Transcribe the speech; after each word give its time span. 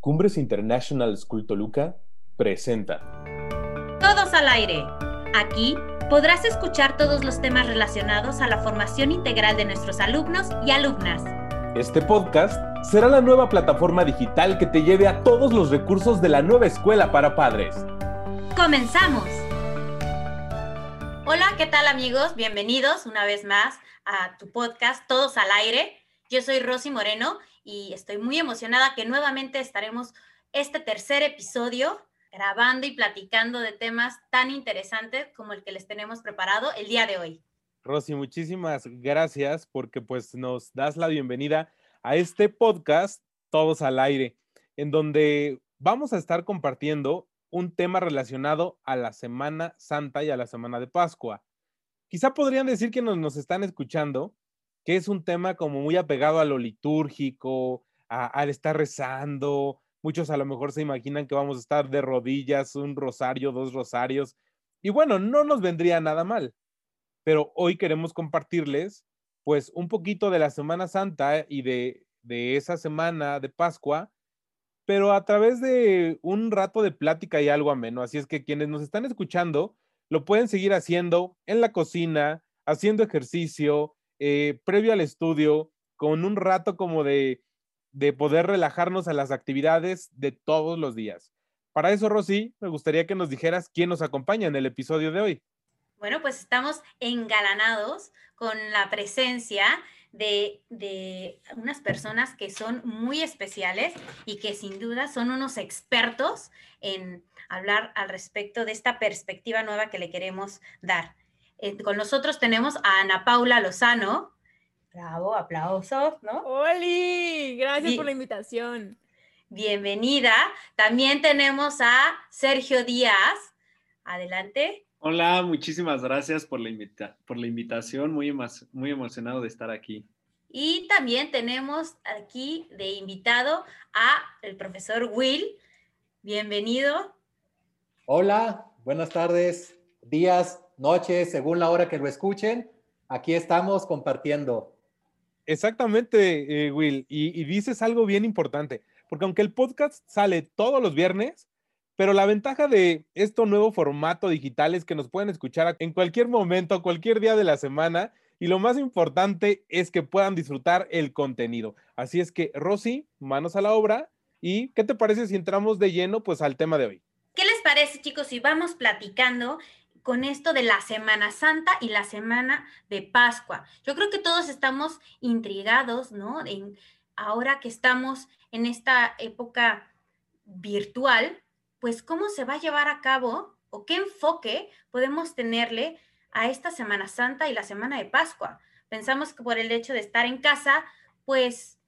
Cumbres 0.00 0.38
International 0.38 1.14
School 1.18 1.46
Toluca 1.46 1.98
presenta 2.38 3.02
Todos 4.00 4.32
al 4.32 4.48
aire. 4.48 4.82
Aquí 5.34 5.76
podrás 6.08 6.46
escuchar 6.46 6.96
todos 6.96 7.22
los 7.22 7.42
temas 7.42 7.66
relacionados 7.66 8.40
a 8.40 8.48
la 8.48 8.62
formación 8.62 9.12
integral 9.12 9.58
de 9.58 9.66
nuestros 9.66 10.00
alumnos 10.00 10.48
y 10.64 10.70
alumnas. 10.70 11.22
Este 11.76 12.00
podcast 12.00 12.58
será 12.82 13.08
la 13.08 13.20
nueva 13.20 13.50
plataforma 13.50 14.06
digital 14.06 14.56
que 14.56 14.64
te 14.64 14.84
lleve 14.84 15.06
a 15.06 15.22
todos 15.22 15.52
los 15.52 15.68
recursos 15.68 16.22
de 16.22 16.30
la 16.30 16.40
nueva 16.40 16.66
escuela 16.66 17.12
para 17.12 17.36
padres. 17.36 17.76
¡Comenzamos! 18.56 19.28
Hola, 21.26 21.46
¿qué 21.58 21.66
tal 21.66 21.86
amigos? 21.86 22.36
Bienvenidos 22.36 23.04
una 23.04 23.26
vez 23.26 23.44
más 23.44 23.78
a 24.06 24.38
tu 24.38 24.50
podcast 24.50 25.06
Todos 25.06 25.36
al 25.36 25.50
aire. 25.50 25.94
Yo 26.30 26.40
soy 26.40 26.60
Rosy 26.60 26.90
Moreno 26.90 27.38
y 27.64 27.92
estoy 27.92 28.18
muy 28.18 28.38
emocionada 28.38 28.94
que 28.94 29.04
nuevamente 29.04 29.60
estaremos 29.60 30.12
este 30.52 30.80
tercer 30.80 31.22
episodio 31.22 32.00
grabando 32.32 32.86
y 32.86 32.92
platicando 32.92 33.60
de 33.60 33.72
temas 33.72 34.16
tan 34.30 34.50
interesantes 34.50 35.28
como 35.36 35.52
el 35.52 35.62
que 35.62 35.72
les 35.72 35.86
tenemos 35.86 36.22
preparado 36.22 36.68
el 36.76 36.86
día 36.86 37.06
de 37.06 37.18
hoy. 37.18 37.44
Rosy, 37.82 38.14
muchísimas 38.14 38.84
gracias 38.86 39.66
porque 39.66 40.00
pues 40.00 40.34
nos 40.34 40.72
das 40.74 40.96
la 40.96 41.08
bienvenida 41.08 41.72
a 42.02 42.16
este 42.16 42.48
podcast 42.48 43.22
Todos 43.50 43.82
al 43.82 43.98
aire, 43.98 44.38
en 44.76 44.90
donde 44.90 45.60
vamos 45.78 46.12
a 46.12 46.18
estar 46.18 46.44
compartiendo 46.44 47.28
un 47.50 47.74
tema 47.74 47.98
relacionado 47.98 48.78
a 48.84 48.96
la 48.96 49.12
Semana 49.12 49.74
Santa 49.76 50.22
y 50.22 50.30
a 50.30 50.36
la 50.36 50.46
Semana 50.46 50.78
de 50.78 50.86
Pascua. 50.86 51.42
Quizá 52.08 52.32
podrían 52.32 52.66
decir 52.66 52.90
que 52.90 53.02
nos, 53.02 53.18
nos 53.18 53.36
están 53.36 53.64
escuchando 53.64 54.34
que 54.84 54.96
es 54.96 55.08
un 55.08 55.24
tema 55.24 55.54
como 55.54 55.80
muy 55.80 55.96
apegado 55.96 56.40
a 56.40 56.44
lo 56.44 56.58
litúrgico, 56.58 57.84
al 58.08 58.48
estar 58.48 58.76
rezando. 58.76 59.80
Muchos 60.02 60.30
a 60.30 60.36
lo 60.36 60.44
mejor 60.44 60.72
se 60.72 60.82
imaginan 60.82 61.26
que 61.26 61.34
vamos 61.34 61.56
a 61.56 61.60
estar 61.60 61.90
de 61.90 62.00
rodillas, 62.00 62.74
un 62.74 62.96
rosario, 62.96 63.52
dos 63.52 63.72
rosarios. 63.72 64.36
Y 64.82 64.90
bueno, 64.90 65.18
no 65.18 65.44
nos 65.44 65.60
vendría 65.60 66.00
nada 66.00 66.24
mal. 66.24 66.54
Pero 67.24 67.52
hoy 67.54 67.76
queremos 67.76 68.12
compartirles 68.12 69.04
pues 69.44 69.70
un 69.74 69.88
poquito 69.88 70.30
de 70.30 70.38
la 70.38 70.50
Semana 70.50 70.88
Santa 70.88 71.46
y 71.48 71.62
de, 71.62 72.06
de 72.22 72.56
esa 72.56 72.76
semana 72.76 73.40
de 73.40 73.48
Pascua, 73.48 74.10
pero 74.86 75.12
a 75.12 75.24
través 75.24 75.60
de 75.60 76.18
un 76.22 76.50
rato 76.50 76.82
de 76.82 76.92
plática 76.92 77.40
y 77.40 77.48
algo 77.48 77.70
ameno. 77.70 78.02
Así 78.02 78.18
es 78.18 78.26
que 78.26 78.44
quienes 78.44 78.68
nos 78.68 78.82
están 78.82 79.04
escuchando 79.04 79.76
lo 80.10 80.24
pueden 80.24 80.48
seguir 80.48 80.72
haciendo 80.72 81.36
en 81.46 81.60
la 81.60 81.72
cocina, 81.72 82.44
haciendo 82.66 83.02
ejercicio, 83.02 83.94
eh, 84.20 84.60
previo 84.64 84.92
al 84.92 85.00
estudio, 85.00 85.72
con 85.96 86.24
un 86.24 86.36
rato 86.36 86.76
como 86.76 87.02
de, 87.02 87.42
de 87.92 88.12
poder 88.12 88.46
relajarnos 88.46 89.08
a 89.08 89.12
las 89.12 89.32
actividades 89.32 90.10
de 90.12 90.30
todos 90.30 90.78
los 90.78 90.94
días. 90.94 91.32
Para 91.72 91.90
eso, 91.92 92.08
Rosy, 92.08 92.54
me 92.60 92.68
gustaría 92.68 93.06
que 93.06 93.14
nos 93.14 93.30
dijeras 93.30 93.68
quién 93.68 93.88
nos 93.88 94.02
acompaña 94.02 94.46
en 94.46 94.56
el 94.56 94.66
episodio 94.66 95.10
de 95.12 95.20
hoy. 95.20 95.42
Bueno, 95.96 96.22
pues 96.22 96.40
estamos 96.40 96.80
engalanados 96.98 98.12
con 98.34 98.56
la 98.72 98.88
presencia 98.90 99.64
de, 100.12 100.62
de, 100.70 101.40
unas 101.56 101.80
personas 101.80 102.34
que 102.34 102.50
son 102.50 102.80
muy 102.84 103.22
especiales 103.22 103.92
y 104.24 104.38
que 104.38 104.54
sin 104.54 104.78
duda 104.80 105.08
son 105.08 105.30
unos 105.30 105.56
expertos 105.56 106.50
en 106.80 107.24
hablar 107.48 107.92
al 107.94 108.08
respecto 108.08 108.64
de 108.64 108.72
esta 108.72 108.98
perspectiva 108.98 109.62
nueva 109.62 109.90
que 109.90 109.98
le 109.98 110.10
queremos 110.10 110.60
dar. 110.80 111.14
Eh, 111.62 111.76
con 111.82 111.98
nosotros 111.98 112.38
tenemos 112.38 112.76
a 112.76 113.00
Ana 113.00 113.22
Paula 113.22 113.60
Lozano. 113.60 114.32
Bravo, 114.94 115.34
aplausos, 115.34 116.14
¿no? 116.22 116.40
¡Holi! 116.46 117.58
Gracias 117.58 117.94
por 117.96 118.06
la 118.06 118.12
invitación. 118.12 118.96
Bienvenida. 119.50 120.32
También 120.74 121.20
tenemos 121.20 121.82
a 121.82 122.14
Sergio 122.30 122.82
Díaz. 122.84 123.54
Adelante. 124.04 124.86
Hola, 125.00 125.42
muchísimas 125.42 126.02
gracias 126.02 126.46
por 126.46 126.60
la, 126.60 126.70
invita 126.70 127.18
por 127.26 127.36
la 127.36 127.46
invitación. 127.46 128.14
Muy, 128.14 128.32
muy 128.72 128.90
emocionado 128.90 129.42
de 129.42 129.48
estar 129.48 129.70
aquí. 129.70 130.06
Y 130.48 130.88
también 130.88 131.30
tenemos 131.30 131.96
aquí 132.04 132.68
de 132.70 132.92
invitado 132.92 133.66
a 133.92 134.22
el 134.40 134.56
profesor 134.56 135.10
Will. 135.12 135.58
Bienvenido. 136.22 137.14
Hola, 138.06 138.66
buenas 138.82 139.10
tardes, 139.10 139.78
días, 140.00 140.58
noches, 140.80 141.30
según 141.30 141.58
la 141.58 141.70
hora 141.70 141.88
que 141.88 141.98
lo 141.98 142.08
escuchen. 142.08 142.70
Aquí 143.08 143.34
estamos 143.34 143.86
compartiendo. 143.86 144.76
Exactamente, 145.46 146.66
eh, 146.66 146.72
Will. 146.72 147.06
Y, 147.08 147.40
y, 147.40 147.44
dices 147.44 147.82
algo 147.82 148.06
bien 148.06 148.24
importante, 148.24 148.82
porque 149.08 149.24
aunque 149.24 149.42
el 149.42 149.52
podcast 149.52 150.04
sale 150.06 150.42
todos 150.42 150.82
los 150.82 150.94
viernes, 150.94 151.48
pero 152.00 152.14
la 152.14 152.24
ventaja 152.24 152.66
de 152.66 153.04
este 153.14 153.44
nuevo 153.44 153.72
formato 153.72 154.30
digital 154.30 154.74
es 154.74 154.86
que 154.86 154.94
nos 154.94 155.10
pueden 155.10 155.28
escuchar 155.28 155.76
en 155.80 155.92
cualquier 155.92 156.28
momento, 156.28 156.80
cualquier 156.80 157.20
día 157.20 157.36
de 157.36 157.44
la 157.44 157.58
semana. 157.58 158.14
Y 158.38 158.46
lo 158.46 158.58
más 158.58 158.78
importante 158.78 159.66
es 159.68 159.90
que 159.90 160.02
puedan 160.02 160.34
disfrutar 160.34 160.88
el 160.90 161.12
contenido. 161.12 161.76
Así 161.96 162.18
es 162.18 162.32
que, 162.32 162.52
Rosy, 162.54 163.06
manos 163.18 163.54
a 163.54 163.60
la 163.60 163.74
obra. 163.74 164.08
¿Y 164.40 164.68
qué 164.68 164.82
te 164.82 164.94
parece 164.94 165.26
si 165.26 165.36
entramos 165.36 165.78
de 165.78 165.92
lleno 165.92 166.22
pues 166.24 166.40
al 166.40 166.56
tema 166.56 166.78
de 166.78 166.86
hoy? 166.86 167.02
¿Qué 167.34 167.44
les 167.44 167.60
parece, 167.62 168.00
chicos, 168.00 168.28
si 168.28 168.40
vamos 168.40 168.74
platicando 168.74 169.58
con 170.02 170.24
esto 170.24 170.52
de 170.52 170.62
la 170.62 170.80
Semana 170.80 171.30
Santa 171.30 171.72
y 171.80 171.88
la 171.88 172.04
Semana 172.04 172.66
de 172.88 173.02
Pascua. 173.02 173.64
Yo 173.84 173.94
creo 173.94 174.10
que 174.10 174.18
todos 174.18 174.48
estamos 174.48 175.00
intrigados, 175.20 176.12
¿no? 176.12 176.44
En, 176.46 176.78
ahora 177.16 177.60
que 177.60 177.68
estamos 177.68 178.28
en 178.50 178.66
esta 178.66 179.14
época 179.18 179.92
virtual, 180.44 181.42
pues 181.78 182.02
cómo 182.02 182.28
se 182.28 182.44
va 182.44 182.54
a 182.54 182.60
llevar 182.60 182.88
a 182.88 183.00
cabo 183.00 183.56
o 183.70 183.86
qué 183.86 183.96
enfoque 183.96 184.70
podemos 184.90 185.34
tenerle 185.34 185.98
a 186.32 186.48
esta 186.48 186.70
Semana 186.70 187.08
Santa 187.08 187.48
y 187.48 187.54
la 187.54 187.62
Semana 187.62 187.98
de 187.98 188.06
Pascua. 188.06 188.58
Pensamos 188.88 189.32
que 189.32 189.42
por 189.42 189.58
el 189.58 189.70
hecho 189.70 189.92
de 189.92 190.00
estar 190.00 190.26
en 190.26 190.38
casa, 190.38 190.84
pues 191.24 191.78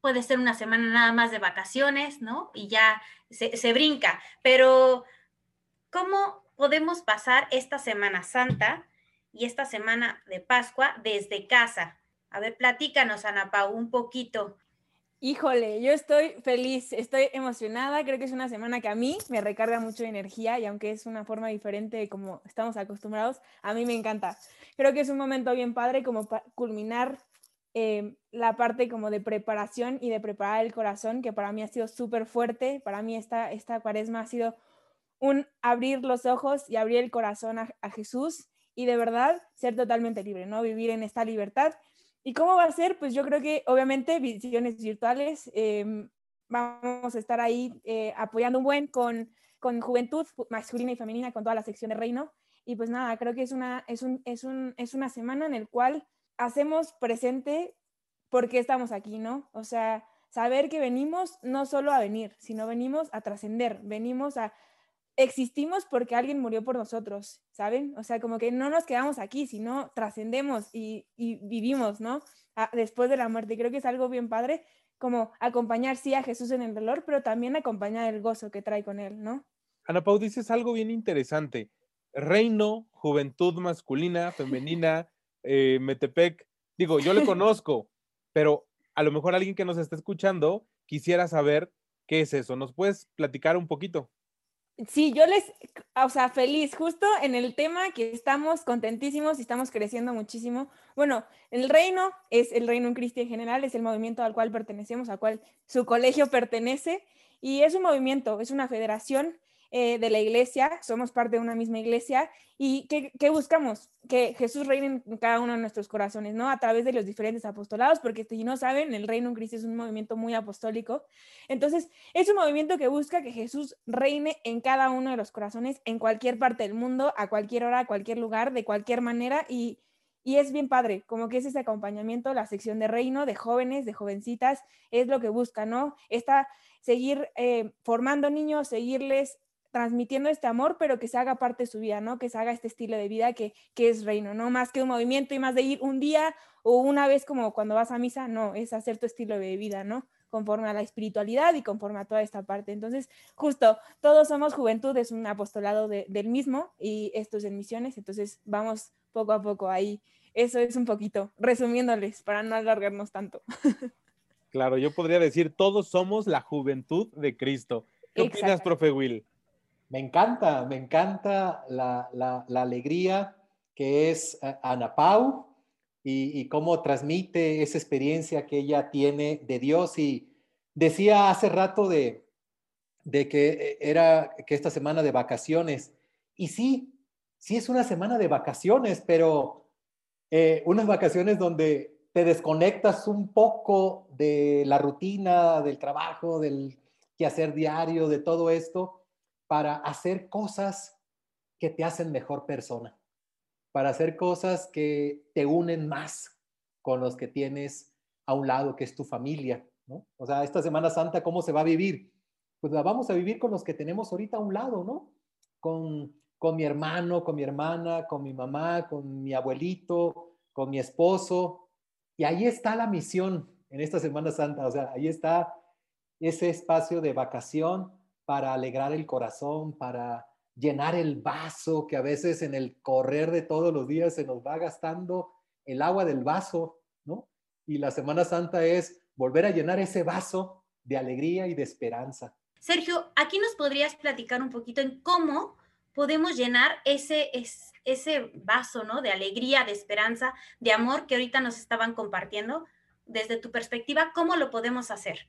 puede 0.00 0.22
ser 0.22 0.38
una 0.38 0.54
semana 0.54 0.88
nada 0.88 1.12
más 1.12 1.32
de 1.32 1.40
vacaciones, 1.40 2.22
¿no? 2.22 2.52
Y 2.54 2.68
ya 2.68 3.02
se, 3.30 3.56
se 3.56 3.72
brinca, 3.72 4.22
pero 4.42 5.04
¿cómo 5.90 6.45
podemos 6.56 7.02
pasar 7.02 7.46
esta 7.50 7.78
Semana 7.78 8.22
Santa 8.22 8.86
y 9.32 9.44
esta 9.44 9.66
semana 9.66 10.22
de 10.26 10.40
Pascua 10.40 10.96
desde 11.02 11.46
casa. 11.46 11.98
A 12.30 12.40
ver, 12.40 12.56
platícanos, 12.56 13.24
Ana 13.24 13.50
Pau, 13.50 13.72
un 13.72 13.90
poquito. 13.90 14.56
Híjole, 15.20 15.80
yo 15.80 15.92
estoy 15.92 16.34
feliz, 16.42 16.92
estoy 16.92 17.30
emocionada, 17.32 18.04
creo 18.04 18.18
que 18.18 18.24
es 18.24 18.32
una 18.32 18.50
semana 18.50 18.80
que 18.80 18.88
a 18.88 18.94
mí 18.94 19.16
me 19.30 19.40
recarga 19.40 19.80
mucho 19.80 20.02
de 20.02 20.10
energía 20.10 20.58
y 20.58 20.66
aunque 20.66 20.90
es 20.90 21.06
una 21.06 21.24
forma 21.24 21.48
diferente 21.48 21.96
de 21.96 22.08
como 22.08 22.42
estamos 22.44 22.76
acostumbrados, 22.76 23.40
a 23.62 23.72
mí 23.72 23.86
me 23.86 23.94
encanta. 23.94 24.38
Creo 24.76 24.92
que 24.92 25.00
es 25.00 25.08
un 25.08 25.16
momento 25.16 25.52
bien 25.54 25.72
padre 25.72 26.02
como 26.02 26.28
culminar 26.54 27.18
eh, 27.72 28.14
la 28.30 28.56
parte 28.56 28.88
como 28.88 29.10
de 29.10 29.20
preparación 29.20 29.98
y 30.02 30.10
de 30.10 30.20
preparar 30.20 30.64
el 30.64 30.74
corazón, 30.74 31.22
que 31.22 31.32
para 31.32 31.50
mí 31.52 31.62
ha 31.62 31.68
sido 31.68 31.88
súper 31.88 32.26
fuerte, 32.26 32.80
para 32.84 33.00
mí 33.00 33.16
esta, 33.16 33.52
esta 33.52 33.80
cuaresma 33.80 34.20
ha 34.20 34.26
sido 34.26 34.54
un 35.18 35.46
abrir 35.62 36.00
los 36.00 36.26
ojos 36.26 36.68
y 36.68 36.76
abrir 36.76 36.98
el 36.98 37.10
corazón 37.10 37.58
a, 37.58 37.90
Jesús 37.90 38.48
y 38.74 38.86
de 38.86 38.96
verdad 38.96 39.42
ser 39.54 39.74
totalmente 39.76 40.22
libre, 40.22 40.46
¿no? 40.46 40.62
Vivir 40.62 40.90
en 40.90 41.02
esta 41.02 41.24
libertad. 41.24 41.74
¿Y 42.22 42.34
cómo 42.34 42.56
va 42.56 42.64
a 42.64 42.72
ser? 42.72 42.98
Pues 42.98 43.14
yo 43.14 43.24
creo 43.24 43.40
que 43.40 43.62
obviamente 43.66 44.18
visiones 44.20 44.82
virtuales, 44.82 45.50
em, 45.54 46.10
vamos 46.48 47.14
a 47.14 47.18
estar 47.18 47.40
ahí 47.40 47.80
eh, 47.84 48.12
apoyando 48.16 48.58
un 48.58 48.64
buen 48.64 48.86
con, 48.88 49.32
con 49.58 49.80
juventud 49.80 50.26
masculina 50.50 50.92
y 50.92 50.96
femenina, 50.96 51.32
con 51.32 51.44
toda 51.44 51.54
la 51.54 51.62
sección 51.62 51.88
de 51.90 51.96
reino. 51.96 52.32
Y 52.64 52.76
pues 52.76 52.90
nada, 52.90 53.16
creo 53.16 53.34
que 53.34 53.42
es 53.42 53.52
una, 53.52 53.84
es 53.86 54.02
un, 54.02 54.22
es 54.24 54.44
un, 54.44 54.74
es 54.76 54.92
una 54.92 55.08
semana 55.08 55.46
en 55.46 55.54
el 55.54 55.68
cual 55.68 56.06
hacemos 56.36 56.92
presente 56.94 57.76
por 58.28 58.48
qué 58.48 58.58
estamos 58.58 58.92
aquí, 58.92 59.18
¿no? 59.18 59.48
O 59.52 59.64
sea, 59.64 60.04
saber 60.28 60.68
que 60.68 60.80
venimos 60.80 61.38
no 61.42 61.64
solo 61.64 61.92
a 61.92 62.00
venir, 62.00 62.34
sino 62.38 62.66
venimos 62.66 63.08
a 63.12 63.20
trascender, 63.20 63.80
venimos 63.82 64.36
a 64.36 64.52
existimos 65.16 65.86
porque 65.86 66.14
alguien 66.14 66.40
murió 66.40 66.62
por 66.62 66.76
nosotros, 66.76 67.42
¿saben? 67.50 67.94
O 67.96 68.02
sea, 68.02 68.20
como 68.20 68.38
que 68.38 68.52
no 68.52 68.70
nos 68.70 68.84
quedamos 68.84 69.18
aquí, 69.18 69.46
sino 69.46 69.90
trascendemos 69.94 70.68
y, 70.72 71.06
vivimos, 71.16 72.00
¿no? 72.00 72.22
después 72.72 73.10
de 73.10 73.18
la 73.18 73.28
muerte. 73.28 73.56
Creo 73.58 73.70
que 73.70 73.78
es 73.78 73.84
algo 73.84 74.08
bien 74.08 74.28
padre, 74.28 74.64
como 74.98 75.32
acompañar, 75.40 75.96
sí, 75.96 76.14
a 76.14 76.22
Jesús 76.22 76.50
en 76.50 76.62
el 76.62 76.74
dolor, 76.74 77.04
pero 77.04 77.22
también 77.22 77.54
acompañar 77.56 78.12
el 78.12 78.22
gozo 78.22 78.50
que 78.50 78.62
trae 78.62 78.82
con 78.82 78.98
él, 78.98 79.22
¿no? 79.22 79.44
Ana 79.84 80.02
Pau, 80.02 80.18
dices 80.18 80.50
algo 80.50 80.72
bien 80.72 80.90
interesante. 80.90 81.70
Reino, 82.12 82.88
juventud 82.92 83.54
masculina, 83.60 84.32
femenina, 84.32 85.10
eh, 85.42 85.78
Metepec. 85.80 86.46
Digo, 86.78 86.98
yo 86.98 87.12
le 87.12 87.24
conozco, 87.24 87.90
pero 88.32 88.66
a 88.94 89.02
lo 89.02 89.12
mejor 89.12 89.34
alguien 89.34 89.54
que 89.54 89.64
nos 89.64 89.78
está 89.78 89.96
escuchando 89.96 90.66
quisiera 90.86 91.28
saber 91.28 91.72
qué 92.06 92.22
es 92.22 92.32
eso. 92.32 92.56
¿Nos 92.56 92.72
puedes 92.72 93.06
platicar 93.16 93.56
un 93.56 93.68
poquito? 93.68 94.10
Sí, 94.88 95.12
yo 95.14 95.24
les, 95.26 95.42
o 95.94 96.08
sea, 96.10 96.28
feliz, 96.28 96.74
justo 96.76 97.06
en 97.22 97.34
el 97.34 97.54
tema 97.54 97.92
que 97.92 98.12
estamos 98.12 98.60
contentísimos 98.60 99.38
y 99.38 99.42
estamos 99.42 99.70
creciendo 99.70 100.12
muchísimo. 100.12 100.68
Bueno, 100.94 101.24
el 101.50 101.70
reino 101.70 102.10
es 102.28 102.52
el 102.52 102.66
reino 102.66 102.86
en 102.88 102.92
Cristo 102.94 103.20
en 103.20 103.28
general, 103.28 103.64
es 103.64 103.74
el 103.74 103.80
movimiento 103.80 104.22
al 104.22 104.34
cual 104.34 104.50
pertenecemos, 104.50 105.08
al 105.08 105.18
cual 105.18 105.40
su 105.66 105.86
colegio 105.86 106.26
pertenece. 106.26 107.02
Y 107.40 107.62
es 107.62 107.74
un 107.74 107.82
movimiento, 107.82 108.40
es 108.40 108.50
una 108.50 108.68
federación 108.68 109.38
eh, 109.70 109.98
de 109.98 110.10
la 110.10 110.20
iglesia, 110.20 110.70
somos 110.82 111.12
parte 111.12 111.36
de 111.36 111.42
una 111.42 111.54
misma 111.54 111.78
iglesia. 111.78 112.30
¿Y 112.58 112.86
qué, 112.88 113.30
buscamos? 113.30 113.90
Que 114.08 114.34
Jesús 114.34 114.66
reine 114.66 115.02
en 115.04 115.16
cada 115.18 115.40
uno 115.40 115.52
de 115.52 115.58
nuestros 115.58 115.88
corazones, 115.88 116.34
¿no? 116.34 116.48
A 116.48 116.58
través 116.58 116.84
de 116.84 116.92
los 116.92 117.04
diferentes 117.04 117.44
apostolados, 117.44 118.00
porque 118.00 118.24
si 118.24 118.44
no 118.44 118.56
saben, 118.56 118.94
el 118.94 119.06
reino 119.06 119.28
en 119.28 119.34
Cristo 119.34 119.56
es 119.56 119.64
un 119.64 119.76
movimiento 119.76 120.16
muy 120.16 120.32
apostólico. 120.34 121.04
Entonces, 121.48 121.90
es 122.14 122.28
un 122.30 122.36
movimiento 122.36 122.78
que 122.78 122.88
busca 122.88 123.22
que 123.22 123.32
Jesús 123.32 123.76
reine 123.86 124.38
en 124.44 124.60
cada 124.62 124.88
uno 124.90 125.10
de 125.10 125.16
los 125.18 125.32
corazones, 125.32 125.82
en 125.84 125.98
cualquier 125.98 126.38
parte 126.38 126.62
del 126.62 126.74
mundo, 126.74 127.12
a 127.16 127.28
cualquier 127.28 127.64
hora, 127.64 127.80
a 127.80 127.86
cualquier 127.86 128.18
lugar, 128.18 128.52
de 128.52 128.64
cualquier 128.64 129.02
manera. 129.02 129.44
Y, 129.48 129.80
y 130.24 130.36
es 130.36 130.50
bien 130.50 130.68
padre, 130.68 131.02
como 131.06 131.28
que 131.28 131.36
es 131.36 131.44
ese 131.44 131.58
acompañamiento, 131.58 132.32
la 132.32 132.46
sección 132.46 132.78
de 132.78 132.88
reino, 132.88 133.26
de 133.26 133.34
jóvenes, 133.34 133.84
de 133.84 133.92
jovencitas, 133.92 134.62
es 134.90 135.08
lo 135.08 135.20
que 135.20 135.28
busca, 135.28 135.66
¿no? 135.66 135.94
Está 136.08 136.48
seguir 136.80 137.28
eh, 137.36 137.72
formando 137.82 138.30
niños, 138.30 138.68
seguirles 138.68 139.38
transmitiendo 139.76 140.30
este 140.30 140.46
amor, 140.46 140.78
pero 140.78 140.98
que 140.98 141.06
se 141.06 141.18
haga 141.18 141.34
parte 141.34 141.64
de 141.64 141.66
su 141.66 141.80
vida, 141.80 142.00
¿no? 142.00 142.18
Que 142.18 142.30
se 142.30 142.38
haga 142.38 142.50
este 142.50 142.66
estilo 142.66 142.96
de 142.96 143.08
vida 143.08 143.34
que, 143.34 143.52
que 143.74 143.90
es 143.90 144.06
reino, 144.06 144.32
¿no? 144.32 144.48
Más 144.48 144.72
que 144.72 144.82
un 144.82 144.88
movimiento 144.88 145.34
y 145.34 145.38
más 145.38 145.54
de 145.54 145.60
ir 145.60 145.78
un 145.82 146.00
día 146.00 146.34
o 146.62 146.78
una 146.78 147.06
vez 147.06 147.26
como 147.26 147.52
cuando 147.52 147.74
vas 147.74 147.90
a 147.90 147.98
misa, 147.98 148.26
no, 148.26 148.54
es 148.54 148.72
hacer 148.72 148.96
tu 148.96 149.04
estilo 149.04 149.38
de 149.38 149.58
vida, 149.58 149.84
¿no? 149.84 150.08
Conforme 150.30 150.70
a 150.70 150.72
la 150.72 150.80
espiritualidad 150.80 151.52
y 151.52 151.62
conforme 151.62 151.98
a 151.98 152.06
toda 152.06 152.22
esta 152.22 152.42
parte. 152.42 152.72
Entonces, 152.72 153.10
justo, 153.34 153.76
todos 154.00 154.28
somos 154.28 154.54
juventud, 154.54 154.96
es 154.96 155.12
un 155.12 155.26
apostolado 155.26 155.88
del 155.88 156.28
mismo 156.28 156.72
y 156.78 157.12
esto 157.14 157.36
es 157.36 157.44
en 157.44 157.58
misiones, 157.58 157.98
entonces 157.98 158.40
vamos 158.46 158.92
poco 159.12 159.32
a 159.32 159.42
poco 159.42 159.68
ahí. 159.68 160.00
Eso 160.32 160.58
es 160.58 160.74
un 160.76 160.86
poquito, 160.86 161.32
resumiéndoles, 161.36 162.22
para 162.22 162.42
no 162.42 162.54
alargarnos 162.54 163.12
tanto. 163.12 163.42
Claro, 164.48 164.78
yo 164.78 164.94
podría 164.94 165.18
decir, 165.18 165.54
todos 165.54 165.88
somos 165.88 166.26
la 166.26 166.40
juventud 166.40 167.08
de 167.12 167.36
Cristo. 167.36 167.84
¿Qué 168.14 168.22
opinas, 168.22 168.62
profe 168.62 168.90
Will? 168.90 169.26
Me 169.88 170.00
encanta, 170.00 170.64
me 170.64 170.76
encanta 170.76 171.64
la, 171.68 172.44
alegría 172.54 173.36
que 173.74 174.10
es 174.10 174.38
eh, 174.42 174.56
Ana 174.62 174.94
Pau 174.94 175.46
y, 176.02 176.48
cómo 176.48 176.82
transmite 176.82 177.62
esa 177.62 177.78
experiencia 177.78 178.46
que 178.46 178.58
ella 178.58 178.90
tiene 178.90 179.40
de 179.44 179.58
Dios. 179.58 179.98
Y 179.98 180.32
decía 180.74 181.30
hace 181.30 181.48
rato 181.48 181.88
de, 181.88 182.24
de 183.04 183.28
que 183.28 183.48
eh, 183.48 183.78
era 183.80 184.34
que 184.46 184.54
esta 184.54 184.70
semana 184.70 185.02
de 185.02 185.12
vacaciones. 185.12 185.92
Y 186.36 186.48
sí, 186.48 186.92
sí 187.38 187.56
es 187.56 187.68
una 187.68 187.82
semana 187.82 188.18
de 188.18 188.28
vacaciones, 188.28 189.02
pero 189.04 189.68
eh, 190.30 190.62
unas 190.66 190.86
vacaciones 190.86 191.38
donde 191.38 191.96
te 192.12 192.24
desconectas 192.24 193.06
un 193.08 193.32
poco 193.32 194.08
de 194.16 194.64
la 194.66 194.78
rutina, 194.78 195.60
del 195.60 195.78
trabajo, 195.78 196.40
del 196.40 196.78
quehacer 197.16 197.52
diario, 197.52 198.08
de 198.08 198.20
todo 198.20 198.50
esto 198.50 199.05
para 199.46 199.76
hacer 199.76 200.28
cosas 200.28 201.00
que 201.58 201.70
te 201.70 201.84
hacen 201.84 202.12
mejor 202.12 202.46
persona, 202.46 202.98
para 203.72 203.90
hacer 203.90 204.16
cosas 204.16 204.68
que 204.72 205.28
te 205.34 205.46
unen 205.46 205.88
más 205.88 206.40
con 206.82 207.00
los 207.00 207.16
que 207.16 207.28
tienes 207.28 207.94
a 208.26 208.34
un 208.34 208.46
lado, 208.46 208.76
que 208.76 208.84
es 208.84 208.94
tu 208.94 209.04
familia, 209.04 209.66
¿no? 209.86 210.06
O 210.16 210.26
sea, 210.26 210.44
esta 210.44 210.62
Semana 210.62 210.90
Santa, 210.90 211.22
¿cómo 211.22 211.42
se 211.42 211.52
va 211.52 211.60
a 211.60 211.64
vivir? 211.64 212.12
Pues 212.60 212.72
la 212.72 212.82
vamos 212.82 213.08
a 213.10 213.14
vivir 213.14 213.38
con 213.38 213.50
los 213.50 213.64
que 213.64 213.74
tenemos 213.74 214.10
ahorita 214.12 214.36
a 214.36 214.40
un 214.40 214.52
lado, 214.52 214.84
¿no? 214.84 215.12
Con, 215.60 216.14
con 216.38 216.56
mi 216.56 216.64
hermano, 216.64 217.24
con 217.24 217.36
mi 217.36 217.42
hermana, 217.42 218.06
con 218.06 218.22
mi 218.22 218.34
mamá, 218.34 218.88
con 218.88 219.22
mi 219.22 219.32
abuelito, 219.32 220.36
con 220.52 220.70
mi 220.70 220.78
esposo. 220.78 221.68
Y 222.16 222.24
ahí 222.24 222.46
está 222.46 222.76
la 222.76 222.86
misión 222.86 223.50
en 223.70 223.80
esta 223.80 223.98
Semana 223.98 224.30
Santa, 224.30 224.66
o 224.66 224.70
sea, 224.70 224.90
ahí 224.92 225.08
está 225.08 225.54
ese 226.20 226.48
espacio 226.48 227.00
de 227.00 227.12
vacación 227.12 227.92
para 228.26 228.52
alegrar 228.52 228.92
el 228.92 229.06
corazón, 229.06 229.72
para 229.78 230.26
llenar 230.54 230.94
el 230.94 231.16
vaso, 231.22 231.86
que 231.86 231.96
a 231.96 232.02
veces 232.02 232.42
en 232.42 232.54
el 232.54 232.76
correr 232.82 233.30
de 233.30 233.42
todos 233.42 233.72
los 233.72 233.86
días 233.86 234.14
se 234.14 234.24
nos 234.24 234.44
va 234.44 234.58
gastando 234.58 235.32
el 235.64 235.80
agua 235.80 236.04
del 236.04 236.24
vaso, 236.24 236.80
¿no? 237.04 237.28
Y 237.66 237.78
la 237.78 237.90
Semana 237.90 238.24
Santa 238.24 238.64
es 238.64 239.00
volver 239.14 239.46
a 239.46 239.50
llenar 239.50 239.78
ese 239.78 240.02
vaso 240.02 240.64
de 240.84 240.96
alegría 240.96 241.46
y 241.46 241.54
de 241.54 241.62
esperanza. 241.62 242.34
Sergio, 242.60 243.12
aquí 243.16 243.38
nos 243.38 243.54
podrías 243.54 243.94
platicar 243.94 244.42
un 244.42 244.50
poquito 244.50 244.80
en 244.80 245.00
cómo 245.00 245.56
podemos 245.94 246.36
llenar 246.36 246.78
ese, 246.84 247.30
ese 247.84 248.30
vaso, 248.34 248.84
¿no? 248.84 249.02
De 249.02 249.10
alegría, 249.10 249.64
de 249.64 249.72
esperanza, 249.72 250.34
de 250.60 250.72
amor 250.72 251.06
que 251.06 251.14
ahorita 251.14 251.40
nos 251.40 251.58
estaban 251.58 251.94
compartiendo. 251.94 252.66
Desde 253.04 253.36
tu 253.36 253.52
perspectiva, 253.52 254.12
¿cómo 254.14 254.36
lo 254.36 254.50
podemos 254.50 254.90
hacer? 254.90 255.28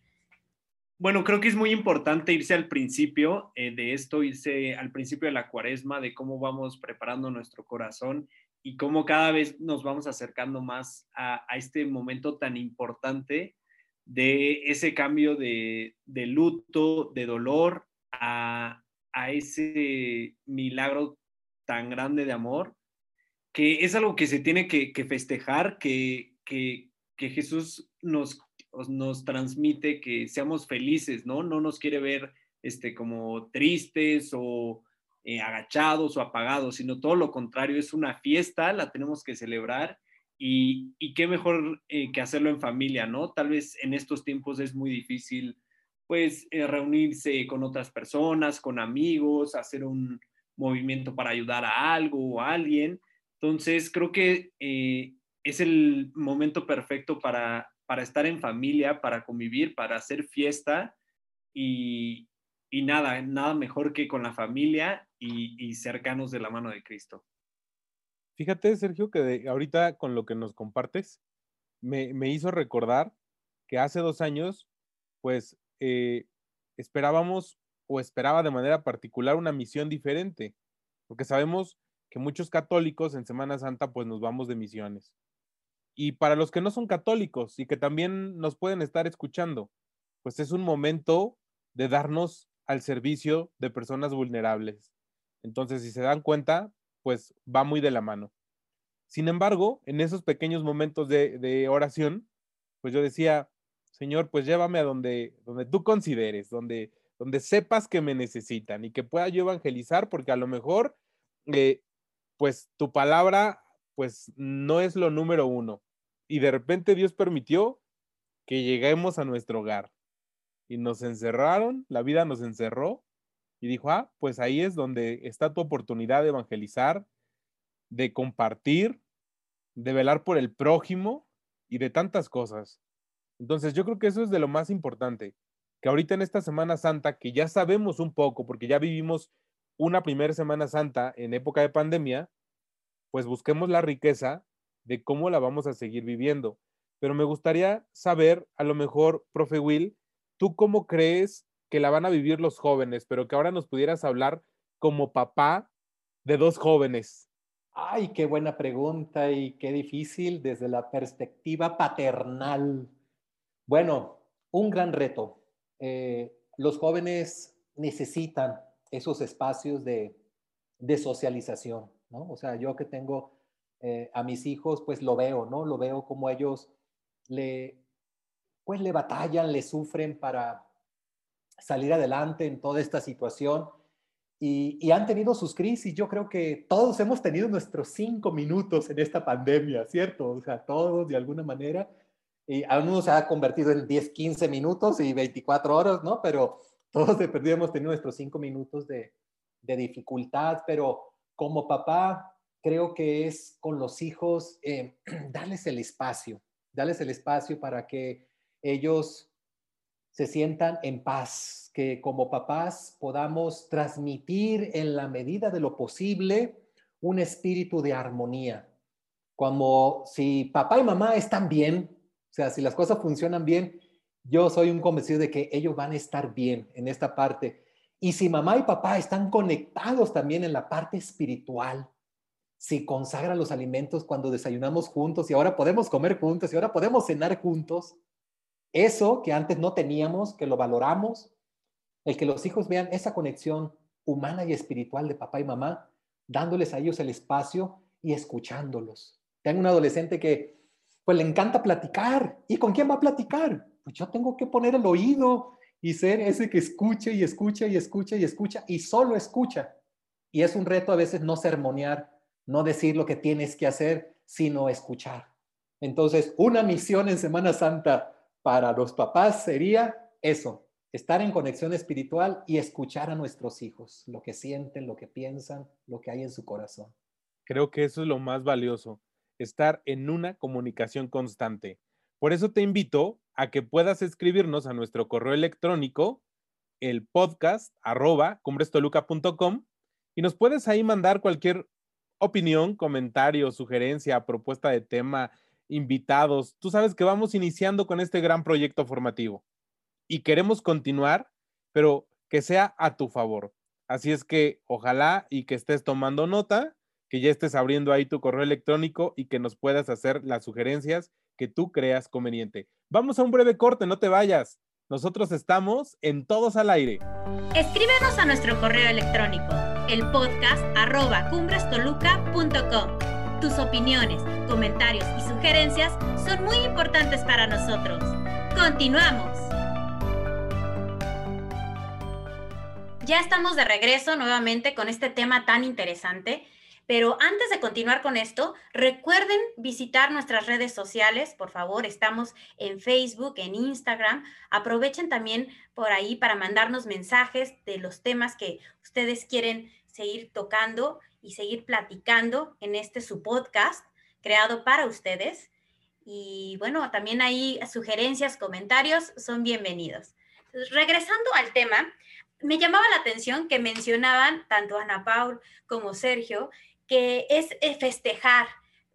Bueno, 1.00 1.24
creo 1.24 1.40
que 1.40 1.48
es 1.48 1.56
muy 1.56 1.70
importante 1.70 2.34
irse 2.34 2.56
al 2.56 2.68
principio 2.68 3.52
eh, 3.56 3.70
de 3.70 3.94
esto, 3.94 4.24
irse 4.24 4.76
al 4.76 4.92
principio 4.92 5.28
de 5.28 5.34
la 5.34 5.48
cuaresma, 5.48 6.02
de 6.02 6.16
cómo 6.16 6.40
vamos 6.40 6.80
preparando 6.80 7.30
nuestro 7.30 7.64
corazón 7.66 8.28
y 8.64 8.78
cómo 8.78 9.06
cada 9.06 9.32
vez 9.32 9.60
nos 9.60 9.84
vamos 9.84 10.08
acercando 10.08 10.60
más 10.60 11.08
a, 11.14 11.46
este 11.56 11.86
momento 11.86 12.40
tan 12.40 12.58
importante 12.58 13.56
de 14.06 14.64
ese 14.66 14.96
cambio 14.96 15.36
de, 15.36 15.96
luto, 16.08 17.12
de 17.14 17.28
dolor, 17.28 17.86
a, 18.12 18.84
ese 19.30 20.36
milagro 20.46 21.20
tan 21.66 21.90
grande 21.90 22.26
de 22.26 22.32
amor, 22.32 22.76
que 23.54 23.86
es 23.86 23.94
algo 23.94 24.16
que 24.16 24.28
se 24.28 24.40
tiene 24.40 24.68
que, 24.68 25.06
festejar, 25.06 25.78
que, 25.78 26.34
Jesús 27.18 27.90
nos 28.02 28.47
nos 28.88 29.26
transmite 29.26 30.00
que 30.00 30.28
seamos 30.28 30.68
felices, 30.68 31.26
¿no? 31.26 31.44
No 31.44 31.62
nos 31.62 31.80
quiere 31.80 32.00
ver 32.00 32.34
este, 32.62 32.94
como 32.94 33.50
tristes 33.52 34.32
o 34.34 34.84
eh, 35.24 35.42
agachados 35.42 36.16
o 36.16 36.22
apagados, 36.22 36.78
sino 36.78 37.00
todo 37.00 37.16
lo 37.16 37.32
contrario, 37.32 37.78
es 37.78 37.94
una 37.94 38.16
fiesta, 38.20 38.72
la 38.72 38.92
tenemos 38.92 39.24
que 39.24 39.36
celebrar 39.36 40.00
y, 40.38 40.94
qué 41.16 41.28
mejor 41.28 41.82
eh, 41.90 42.12
que 42.12 42.22
hacerlo 42.22 42.50
en 42.50 42.62
familia, 42.62 43.08
¿no? 43.08 43.34
Tal 43.34 43.50
vez 43.50 43.76
en 43.84 43.94
estos 43.94 44.24
tiempos 44.24 44.60
es 44.60 44.74
muy 44.74 44.90
difícil, 44.90 45.58
pues, 46.06 46.48
eh, 46.52 46.66
reunirse 46.66 47.46
con 47.46 47.64
otras 47.64 47.92
personas, 47.92 48.62
con 48.62 48.80
amigos, 48.80 49.56
hacer 49.56 49.84
un 49.84 50.20
movimiento 50.56 51.14
para 51.14 51.32
ayudar 51.32 51.66
a 51.66 51.94
algo 51.94 52.36
o 52.36 52.40
a 52.40 52.54
alguien. 52.54 53.00
Entonces, 53.42 53.92
creo 53.92 54.12
que 54.12 54.52
es 55.44 55.60
el 55.60 56.12
momento 56.16 56.66
perfecto 56.66 57.20
para 57.20 57.68
para 57.88 58.04
estar 58.04 58.26
en 58.26 58.40
familia, 58.40 59.02
para 59.02 59.26
convivir, 59.26 59.74
para 59.74 59.96
hacer 59.96 60.26
fiesta 60.26 60.96
y, 61.54 62.28
nada, 62.72 63.20
nada 63.22 63.56
mejor 63.56 63.94
que 63.94 64.08
con 64.08 64.22
la 64.22 64.34
familia 64.34 65.08
y, 65.18 65.74
cercanos 65.74 66.30
de 66.30 66.40
la 66.40 66.50
mano 66.50 66.70
de 66.70 66.84
Cristo. 66.84 67.26
Fíjate, 68.36 68.76
Sergio, 68.76 69.10
que 69.10 69.48
ahorita 69.48 69.98
con 69.98 70.14
lo 70.14 70.26
que 70.26 70.36
nos 70.36 70.54
compartes, 70.54 71.22
me, 71.82 72.30
hizo 72.30 72.52
recordar 72.52 73.14
que 73.68 73.80
hace 73.80 74.00
dos 74.02 74.22
años, 74.22 74.68
pues 75.22 75.58
eh, 75.80 76.26
esperábamos 76.78 77.58
o 77.88 78.00
esperaba 78.00 78.44
de 78.44 78.52
manera 78.52 78.84
particular 78.84 79.38
una 79.38 79.54
misión 79.54 79.90
diferente, 79.90 80.54
porque 81.08 81.24
sabemos 81.24 81.78
que 82.10 82.20
muchos 82.20 82.50
católicos 82.50 83.16
en 83.16 83.26
Semana 83.26 83.58
Santa 83.58 83.92
pues 83.92 84.06
nos 84.08 84.20
vamos 84.20 84.48
de 84.50 84.56
misiones. 84.56 85.14
Y 86.00 86.12
para 86.12 86.36
los 86.36 86.52
que 86.52 86.62
no 86.62 86.70
son 86.70 86.86
católicos 86.86 87.58
y 87.58 87.66
que 87.66 87.76
también 87.76 88.38
nos 88.38 88.56
pueden 88.56 88.84
estar 88.84 89.08
escuchando, 89.08 89.72
pues 90.22 90.40
es 90.40 90.52
un 90.52 90.62
momento 90.62 91.40
de 91.74 91.88
darnos 91.88 92.50
al 92.68 92.84
servicio 92.84 93.52
de 93.58 93.72
personas 93.72 94.14
vulnerables. 94.14 94.94
Entonces, 95.42 95.82
si 95.82 95.92
se 95.92 96.02
dan 96.02 96.22
cuenta, 96.22 96.72
pues 97.02 97.34
va 97.54 97.64
muy 97.64 97.82
de 97.82 97.90
la 97.90 98.02
mano. 98.02 98.32
Sin 99.08 99.28
embargo, 99.28 99.82
en 99.86 100.00
esos 100.00 100.22
pequeños 100.22 100.64
momentos 100.64 101.10
de, 101.10 101.68
oración, 101.68 102.30
pues 102.82 102.94
yo 102.94 103.02
decía, 103.02 103.50
Señor, 103.90 104.30
pues 104.30 104.46
llévame 104.46 104.78
a 104.78 104.84
donde, 104.84 105.34
donde 105.46 105.66
tú 105.66 105.84
consideres, 105.84 106.52
donde, 106.52 106.92
donde 107.18 107.40
sepas 107.40 107.88
que 107.88 108.02
me 108.02 108.14
necesitan 108.14 108.86
y 108.86 108.92
que 108.92 109.04
pueda 109.04 109.30
yo 109.30 109.42
evangelizar, 109.42 110.10
porque 110.10 110.32
a 110.32 110.36
lo 110.36 110.46
mejor, 110.46 110.96
eh, 111.48 111.82
pues 112.36 112.70
tu 112.78 112.92
palabra, 112.92 113.64
pues 113.96 114.32
no 114.36 114.80
es 114.80 114.96
lo 114.96 115.10
número 115.10 115.48
uno, 115.48 115.82
y 116.28 116.40
de 116.40 116.52
repente 116.52 116.96
Dios 116.96 117.14
permitió 117.14 117.80
que 118.46 118.64
lleguemos 118.64 119.20
a 119.20 119.26
nuestro 119.26 119.62
hogar. 119.62 119.92
Y 120.70 120.78
nos 120.78 121.02
encerraron, 121.02 121.86
la 121.90 122.02
vida 122.02 122.26
nos 122.26 122.42
encerró 122.42 123.04
y 123.60 123.68
dijo, 123.68 123.90
ah, 123.90 124.12
pues 124.20 124.40
ahí 124.40 124.62
es 124.62 124.76
donde 124.76 125.22
está 125.24 125.54
tu 125.54 125.62
oportunidad 125.62 126.24
de 126.24 126.30
evangelizar, 126.30 127.06
de 127.90 128.14
compartir, 128.14 129.02
de 129.76 129.94
velar 129.94 130.24
por 130.24 130.38
el 130.38 130.54
prójimo 130.54 131.28
y 131.70 131.78
de 131.78 131.90
tantas 131.90 132.30
cosas. 132.30 132.82
Entonces 133.40 133.74
yo 133.74 133.86
creo 133.86 134.00
que 134.00 134.08
eso 134.08 134.24
es 134.24 134.30
de 134.30 134.40
lo 134.40 134.48
más 134.48 134.70
importante, 134.70 135.36
que 135.82 135.90
ahorita 135.90 136.16
en 136.16 136.22
esta 136.22 136.42
Semana 136.42 136.78
Santa, 136.78 137.18
que 137.18 137.32
ya 137.32 137.48
sabemos 137.48 138.00
un 138.00 138.14
poco, 138.14 138.46
porque 138.46 138.68
ya 138.68 138.80
vivimos 138.80 139.32
una 139.78 140.02
primera 140.02 140.34
Semana 140.34 140.68
Santa 140.68 141.14
en 141.16 141.34
época 141.34 141.62
de 141.62 141.70
pandemia, 141.70 142.30
pues 143.12 143.26
busquemos 143.26 143.70
la 143.70 143.82
riqueza 143.82 144.44
de 144.88 145.04
cómo 145.04 145.30
la 145.30 145.40
vamos 145.40 145.68
a 145.68 145.74
seguir 145.74 146.04
viviendo. 146.04 146.58
Pero 147.00 147.14
me 147.14 147.24
gustaría 147.24 147.86
saber, 147.92 148.48
a 148.58 148.64
lo 148.64 148.74
mejor, 148.74 149.26
profe 149.32 149.60
Will, 149.60 149.96
¿tú 150.38 150.56
cómo 150.56 150.88
crees 150.88 151.46
que 151.70 151.80
la 151.80 151.90
van 151.90 152.06
a 152.06 152.10
vivir 152.10 152.40
los 152.40 152.60
jóvenes, 152.60 153.06
pero 153.06 153.28
que 153.28 153.36
ahora 153.36 153.52
nos 153.52 153.68
pudieras 153.68 154.04
hablar 154.04 154.42
como 154.80 155.12
papá 155.12 155.70
de 156.24 156.38
dos 156.38 156.58
jóvenes. 156.58 157.30
Ay, 157.74 158.10
qué 158.10 158.26
buena 158.26 158.58
pregunta 158.58 159.32
y 159.32 159.54
qué 159.54 159.72
difícil 159.72 160.42
desde 160.42 160.68
la 160.68 160.90
perspectiva 160.90 161.78
paternal. 161.78 162.90
Bueno, 163.66 164.18
un 164.52 164.70
gran 164.70 164.94
reto. 164.94 165.44
Eh, 165.80 166.36
los 166.58 166.80
jóvenes 166.80 167.56
necesitan 167.76 168.60
esos 168.90 169.22
espacios 169.22 169.84
de, 169.84 170.16
socialización, 170.98 171.92
¿no? 172.10 172.30
O 172.30 172.38
sea, 172.38 172.56
yo 172.56 172.76
que 172.76 172.86
tengo 172.86 173.37
eh, 173.80 174.10
a 174.14 174.24
mis 174.24 174.46
hijos, 174.46 174.82
pues 174.86 175.02
lo 175.02 175.16
veo, 175.16 175.46
¿no? 175.46 175.66
Lo 175.66 175.78
veo 175.78 176.06
como 176.06 176.30
ellos 176.30 176.70
le, 177.28 177.84
pues 178.64 178.82
le 178.82 178.92
batallan, 178.92 179.52
le 179.52 179.62
sufren 179.62 180.20
para 180.20 180.66
salir 181.60 181.94
adelante 181.94 182.46
en 182.46 182.60
toda 182.62 182.80
esta 182.80 183.02
situación 183.02 183.70
y, 184.40 184.92
han 184.92 185.06
tenido 185.06 185.34
sus 185.34 185.56
crisis. 185.56 185.96
Yo 185.96 186.08
creo 186.08 186.30
que 186.30 186.66
todos 186.70 187.00
hemos 187.00 187.22
tenido 187.22 187.48
nuestros 187.48 187.90
cinco 187.90 188.32
minutos 188.32 188.90
en 188.90 189.00
esta 189.00 189.26
pandemia, 189.26 189.86
¿cierto? 189.88 190.30
O 190.30 190.42
sea, 190.42 190.64
todos 190.64 191.08
de 191.08 191.16
alguna 191.16 191.44
manera. 191.44 191.90
Y 192.46 192.64
a 192.64 192.80
uno 192.80 193.02
se 193.02 193.12
ha 193.12 193.28
convertido 193.28 193.72
en 193.72 193.88
10, 193.88 194.12
15 194.12 194.48
minutos 194.48 195.00
y 195.00 195.12
24 195.14 195.76
horas, 195.76 196.04
¿no? 196.04 196.22
Pero 196.22 196.62
todos 196.92 197.18
de 197.18 197.28
perdido 197.28 197.56
hemos 197.56 197.72
tenido 197.72 197.92
nuestros 197.92 198.16
cinco 198.16 198.40
minutos 198.40 198.88
de, 198.88 199.14
de 199.62 199.76
dificultad, 199.76 200.60
pero 200.66 201.14
como 201.36 201.68
papá, 201.68 202.37
creo 202.68 202.94
que 202.94 203.26
es 203.28 203.56
con 203.62 203.80
los 203.80 204.02
hijos 204.02 204.60
eh, 204.62 204.98
darles 205.32 205.66
el 205.68 205.80
espacio, 205.80 206.42
darles 206.74 207.00
el 207.00 207.10
espacio 207.10 207.58
para 207.62 207.88
que 207.88 208.28
ellos 208.62 209.32
se 210.12 210.28
sientan 210.28 210.78
en 210.84 211.02
paz, 211.02 211.72
que 211.74 212.02
como 212.02 212.30
papás 212.30 212.98
podamos 213.00 213.70
transmitir 213.70 214.72
en 214.74 214.98
la 214.98 215.08
medida 215.08 215.50
de 215.50 215.62
lo 215.62 215.78
posible 215.78 216.60
un 217.00 217.20
espíritu 217.20 217.82
de 217.82 217.94
armonía. 217.94 218.68
Como 219.38 220.04
si 220.06 220.44
papá 220.44 220.78
y 220.78 220.84
mamá 220.84 221.16
están 221.16 221.48
bien, 221.48 221.90
o 222.30 222.34
sea, 222.34 222.50
si 222.50 222.60
las 222.60 222.76
cosas 222.76 223.02
funcionan 223.02 223.46
bien, 223.46 223.80
yo 224.26 224.50
soy 224.50 224.72
un 224.72 224.82
convencido 224.82 225.20
de 225.20 225.32
que 225.32 225.50
ellos 225.54 225.74
van 225.74 225.94
a 225.94 225.96
estar 225.96 226.34
bien 226.34 226.70
en 226.74 226.90
esta 226.90 227.16
parte. 227.16 227.64
Y 228.02 228.12
si 228.12 228.28
mamá 228.28 228.58
y 228.58 228.64
papá 228.64 228.98
están 228.98 229.30
conectados 229.30 230.12
también 230.12 230.44
en 230.44 230.52
la 230.52 230.68
parte 230.68 230.98
espiritual, 230.98 231.88
si 232.58 232.86
consagran 232.86 233.38
los 233.38 233.52
alimentos 233.52 234.04
cuando 234.04 234.32
desayunamos 234.32 234.90
juntos 234.90 235.30
y 235.30 235.34
ahora 235.34 235.56
podemos 235.56 235.90
comer 235.90 236.20
juntos 236.20 236.52
y 236.52 236.56
ahora 236.56 236.74
podemos 236.74 237.06
cenar 237.06 237.40
juntos, 237.42 237.96
eso 238.74 239.22
que 239.22 239.34
antes 239.34 239.58
no 239.58 239.74
teníamos, 239.74 240.34
que 240.34 240.48
lo 240.48 240.58
valoramos, 240.58 241.32
el 242.06 242.18
que 242.18 242.26
los 242.26 242.46
hijos 242.46 242.68
vean 242.68 242.90
esa 242.92 243.14
conexión 243.14 243.74
humana 244.06 244.46
y 244.46 244.54
espiritual 244.54 245.08
de 245.08 245.16
papá 245.16 245.40
y 245.40 245.44
mamá, 245.44 245.90
dándoles 246.28 246.74
a 246.74 246.80
ellos 246.80 247.00
el 247.00 247.10
espacio 247.10 247.82
y 248.02 248.14
escuchándolos. 248.14 249.20
Tengo 249.42 249.60
un 249.60 249.68
adolescente 249.68 250.20
que 250.20 250.58
pues 251.08 251.18
le 251.18 251.24
encanta 251.24 251.64
platicar. 251.64 252.38
¿Y 252.50 252.58
con 252.58 252.74
quién 252.74 252.90
va 252.90 252.96
a 252.96 253.00
platicar? 253.00 253.66
Pues 253.82 253.96
yo 253.96 254.10
tengo 254.10 254.36
que 254.36 254.46
poner 254.46 254.76
el 254.76 254.86
oído 254.86 255.58
y 255.80 255.94
ser 255.94 256.20
ese 256.20 256.50
que 256.50 256.58
escuche 256.58 257.14
y 257.14 257.24
escucha 257.24 257.66
y 257.66 257.78
escucha 257.78 258.18
y 258.18 258.26
escucha 258.26 258.66
y 258.68 258.80
solo 258.80 259.16
escucha. 259.16 259.74
Y 260.34 260.42
es 260.42 260.54
un 260.58 260.66
reto 260.66 260.92
a 260.92 260.98
veces 260.98 261.22
no 261.22 261.38
sermonear, 261.38 262.12
no 262.48 262.64
decir 262.64 262.98
lo 262.98 263.06
que 263.06 263.16
tienes 263.16 263.56
que 263.56 263.68
hacer, 263.68 264.16
sino 264.26 264.70
escuchar. 264.70 265.28
Entonces, 265.80 266.34
una 266.38 266.64
misión 266.64 267.08
en 267.10 267.20
Semana 267.20 267.54
Santa 267.54 268.16
para 268.42 268.72
los 268.72 268.94
papás 268.94 269.44
sería 269.44 270.10
eso, 270.22 270.66
estar 270.92 271.22
en 271.22 271.32
conexión 271.32 271.74
espiritual 271.74 272.44
y 272.48 272.58
escuchar 272.58 273.12
a 273.12 273.16
nuestros 273.16 273.62
hijos, 273.62 274.04
lo 274.08 274.24
que 274.24 274.34
sienten, 274.34 274.88
lo 274.88 274.96
que 274.96 275.08
piensan, 275.08 275.68
lo 275.86 276.02
que 276.02 276.10
hay 276.10 276.24
en 276.24 276.32
su 276.32 276.46
corazón. 276.46 276.92
Creo 277.44 277.70
que 277.70 277.84
eso 277.84 278.02
es 278.02 278.08
lo 278.08 278.18
más 278.18 278.44
valioso, 278.44 279.00
estar 279.38 279.82
en 279.86 280.10
una 280.10 280.34
comunicación 280.34 281.08
constante. 281.08 281.80
Por 282.20 282.34
eso 282.34 282.52
te 282.52 282.62
invito 282.62 283.20
a 283.36 283.52
que 283.52 283.62
puedas 283.62 284.02
escribirnos 284.02 284.66
a 284.66 284.74
nuestro 284.74 285.08
correo 285.08 285.34
electrónico, 285.34 286.22
el 286.80 287.06
podcast 287.06 287.76
arroba 287.82 288.42
y 290.16 290.22
nos 290.22 290.36
puedes 290.36 290.68
ahí 290.68 290.84
mandar 290.84 291.22
cualquier 291.22 291.68
opinión, 292.20 292.76
comentario, 292.76 293.52
sugerencia, 293.52 294.26
propuesta 294.26 294.70
de 294.70 294.82
tema, 294.82 295.32
invitados. 295.68 296.56
Tú 296.60 296.70
sabes 296.70 296.96
que 296.96 297.04
vamos 297.04 297.36
iniciando 297.36 297.88
con 297.88 298.00
este 298.00 298.22
gran 298.22 298.44
proyecto 298.44 298.86
formativo 298.86 299.44
y 300.08 300.20
queremos 300.20 300.62
continuar, 300.62 301.30
pero 301.72 302.08
que 302.30 302.42
sea 302.42 302.76
a 302.78 302.96
tu 302.98 303.10
favor. 303.10 303.54
Así 303.88 304.12
es 304.12 304.24
que 304.24 304.62
ojalá 304.66 305.28
y 305.30 305.46
que 305.46 305.56
estés 305.56 305.84
tomando 305.84 306.28
nota, 306.28 306.76
que 307.10 307.22
ya 307.22 307.32
estés 307.32 307.56
abriendo 307.56 307.94
ahí 307.94 308.06
tu 308.06 308.20
correo 308.20 308.44
electrónico 308.44 309.14
y 309.16 309.26
que 309.26 309.40
nos 309.40 309.56
puedas 309.56 309.90
hacer 309.90 310.24
las 310.24 310.44
sugerencias 310.44 311.12
que 311.38 311.48
tú 311.48 311.72
creas 311.72 312.10
conveniente. 312.10 312.68
Vamos 312.90 313.20
a 313.20 313.24
un 313.24 313.32
breve 313.32 313.58
corte, 313.58 313.86
no 313.86 314.00
te 314.00 314.10
vayas. 314.10 314.60
Nosotros 314.90 315.32
estamos 315.32 315.98
en 316.02 316.26
Todos 316.26 316.56
al 316.56 316.70
Aire. 316.70 317.00
Escríbenos 317.56 318.18
a 318.18 318.26
nuestro 318.26 318.60
correo 318.60 318.90
electrónico, 318.90 319.54
el 319.88 320.06
podcast 320.12 320.62
arroba 320.76 321.30
cumbrestoluca.com. 321.30 323.40
Tus 323.40 323.58
opiniones, 323.58 324.22
comentarios 324.48 325.06
y 325.18 325.22
sugerencias 325.22 325.94
son 326.26 326.44
muy 326.44 326.58
importantes 326.58 327.22
para 327.22 327.48
nosotros. 327.48 328.04
Continuamos. 328.56 329.38
Ya 333.06 333.22
estamos 333.22 333.56
de 333.56 333.64
regreso 333.64 334.18
nuevamente 334.18 334.76
con 334.76 334.90
este 334.90 335.10
tema 335.10 335.46
tan 335.46 335.64
interesante. 335.64 336.46
Pero 336.88 337.18
antes 337.20 337.50
de 337.50 337.60
continuar 337.60 338.02
con 338.02 338.16
esto, 338.16 338.56
recuerden 338.72 339.40
visitar 339.58 340.12
nuestras 340.12 340.46
redes 340.46 340.74
sociales, 340.74 341.36
por 341.38 341.52
favor. 341.52 341.86
Estamos 341.86 342.34
en 342.58 342.80
Facebook, 342.80 343.34
en 343.38 343.56
Instagram. 343.56 344.24
Aprovechen 344.50 345.10
también 345.10 345.50
por 345.74 345.92
ahí 345.92 346.16
para 346.16 346.36
mandarnos 346.36 346.86
mensajes 346.86 347.54
de 347.66 347.78
los 347.78 348.02
temas 348.02 348.38
que 348.38 348.60
ustedes 348.82 349.26
quieren 349.26 349.70
seguir 349.86 350.32
tocando 350.32 351.02
y 351.22 351.34
seguir 351.34 351.66
platicando 351.66 352.56
en 352.62 352.74
este 352.74 353.02
su 353.02 353.22
podcast 353.22 353.86
creado 354.22 354.64
para 354.64 354.86
ustedes. 354.86 355.52
Y 356.06 356.56
bueno, 356.58 356.90
también 356.90 357.22
ahí 357.22 357.60
sugerencias, 357.70 358.38
comentarios 358.38 359.12
son 359.18 359.44
bienvenidos. 359.44 360.14
regresando 360.72 361.34
al 361.36 361.52
tema, 361.52 361.94
me 362.40 362.58
llamaba 362.58 362.86
la 362.92 363.02
atención 363.02 363.50
que 363.50 363.60
mencionaban 363.60 364.48
tanto 364.48 364.78
Ana 364.78 365.04
Paul 365.04 365.42
como 365.66 365.94
Sergio 365.94 366.50
que 366.88 367.28
es 367.30 367.50
eh, 367.62 367.76
festejar, 367.80 368.48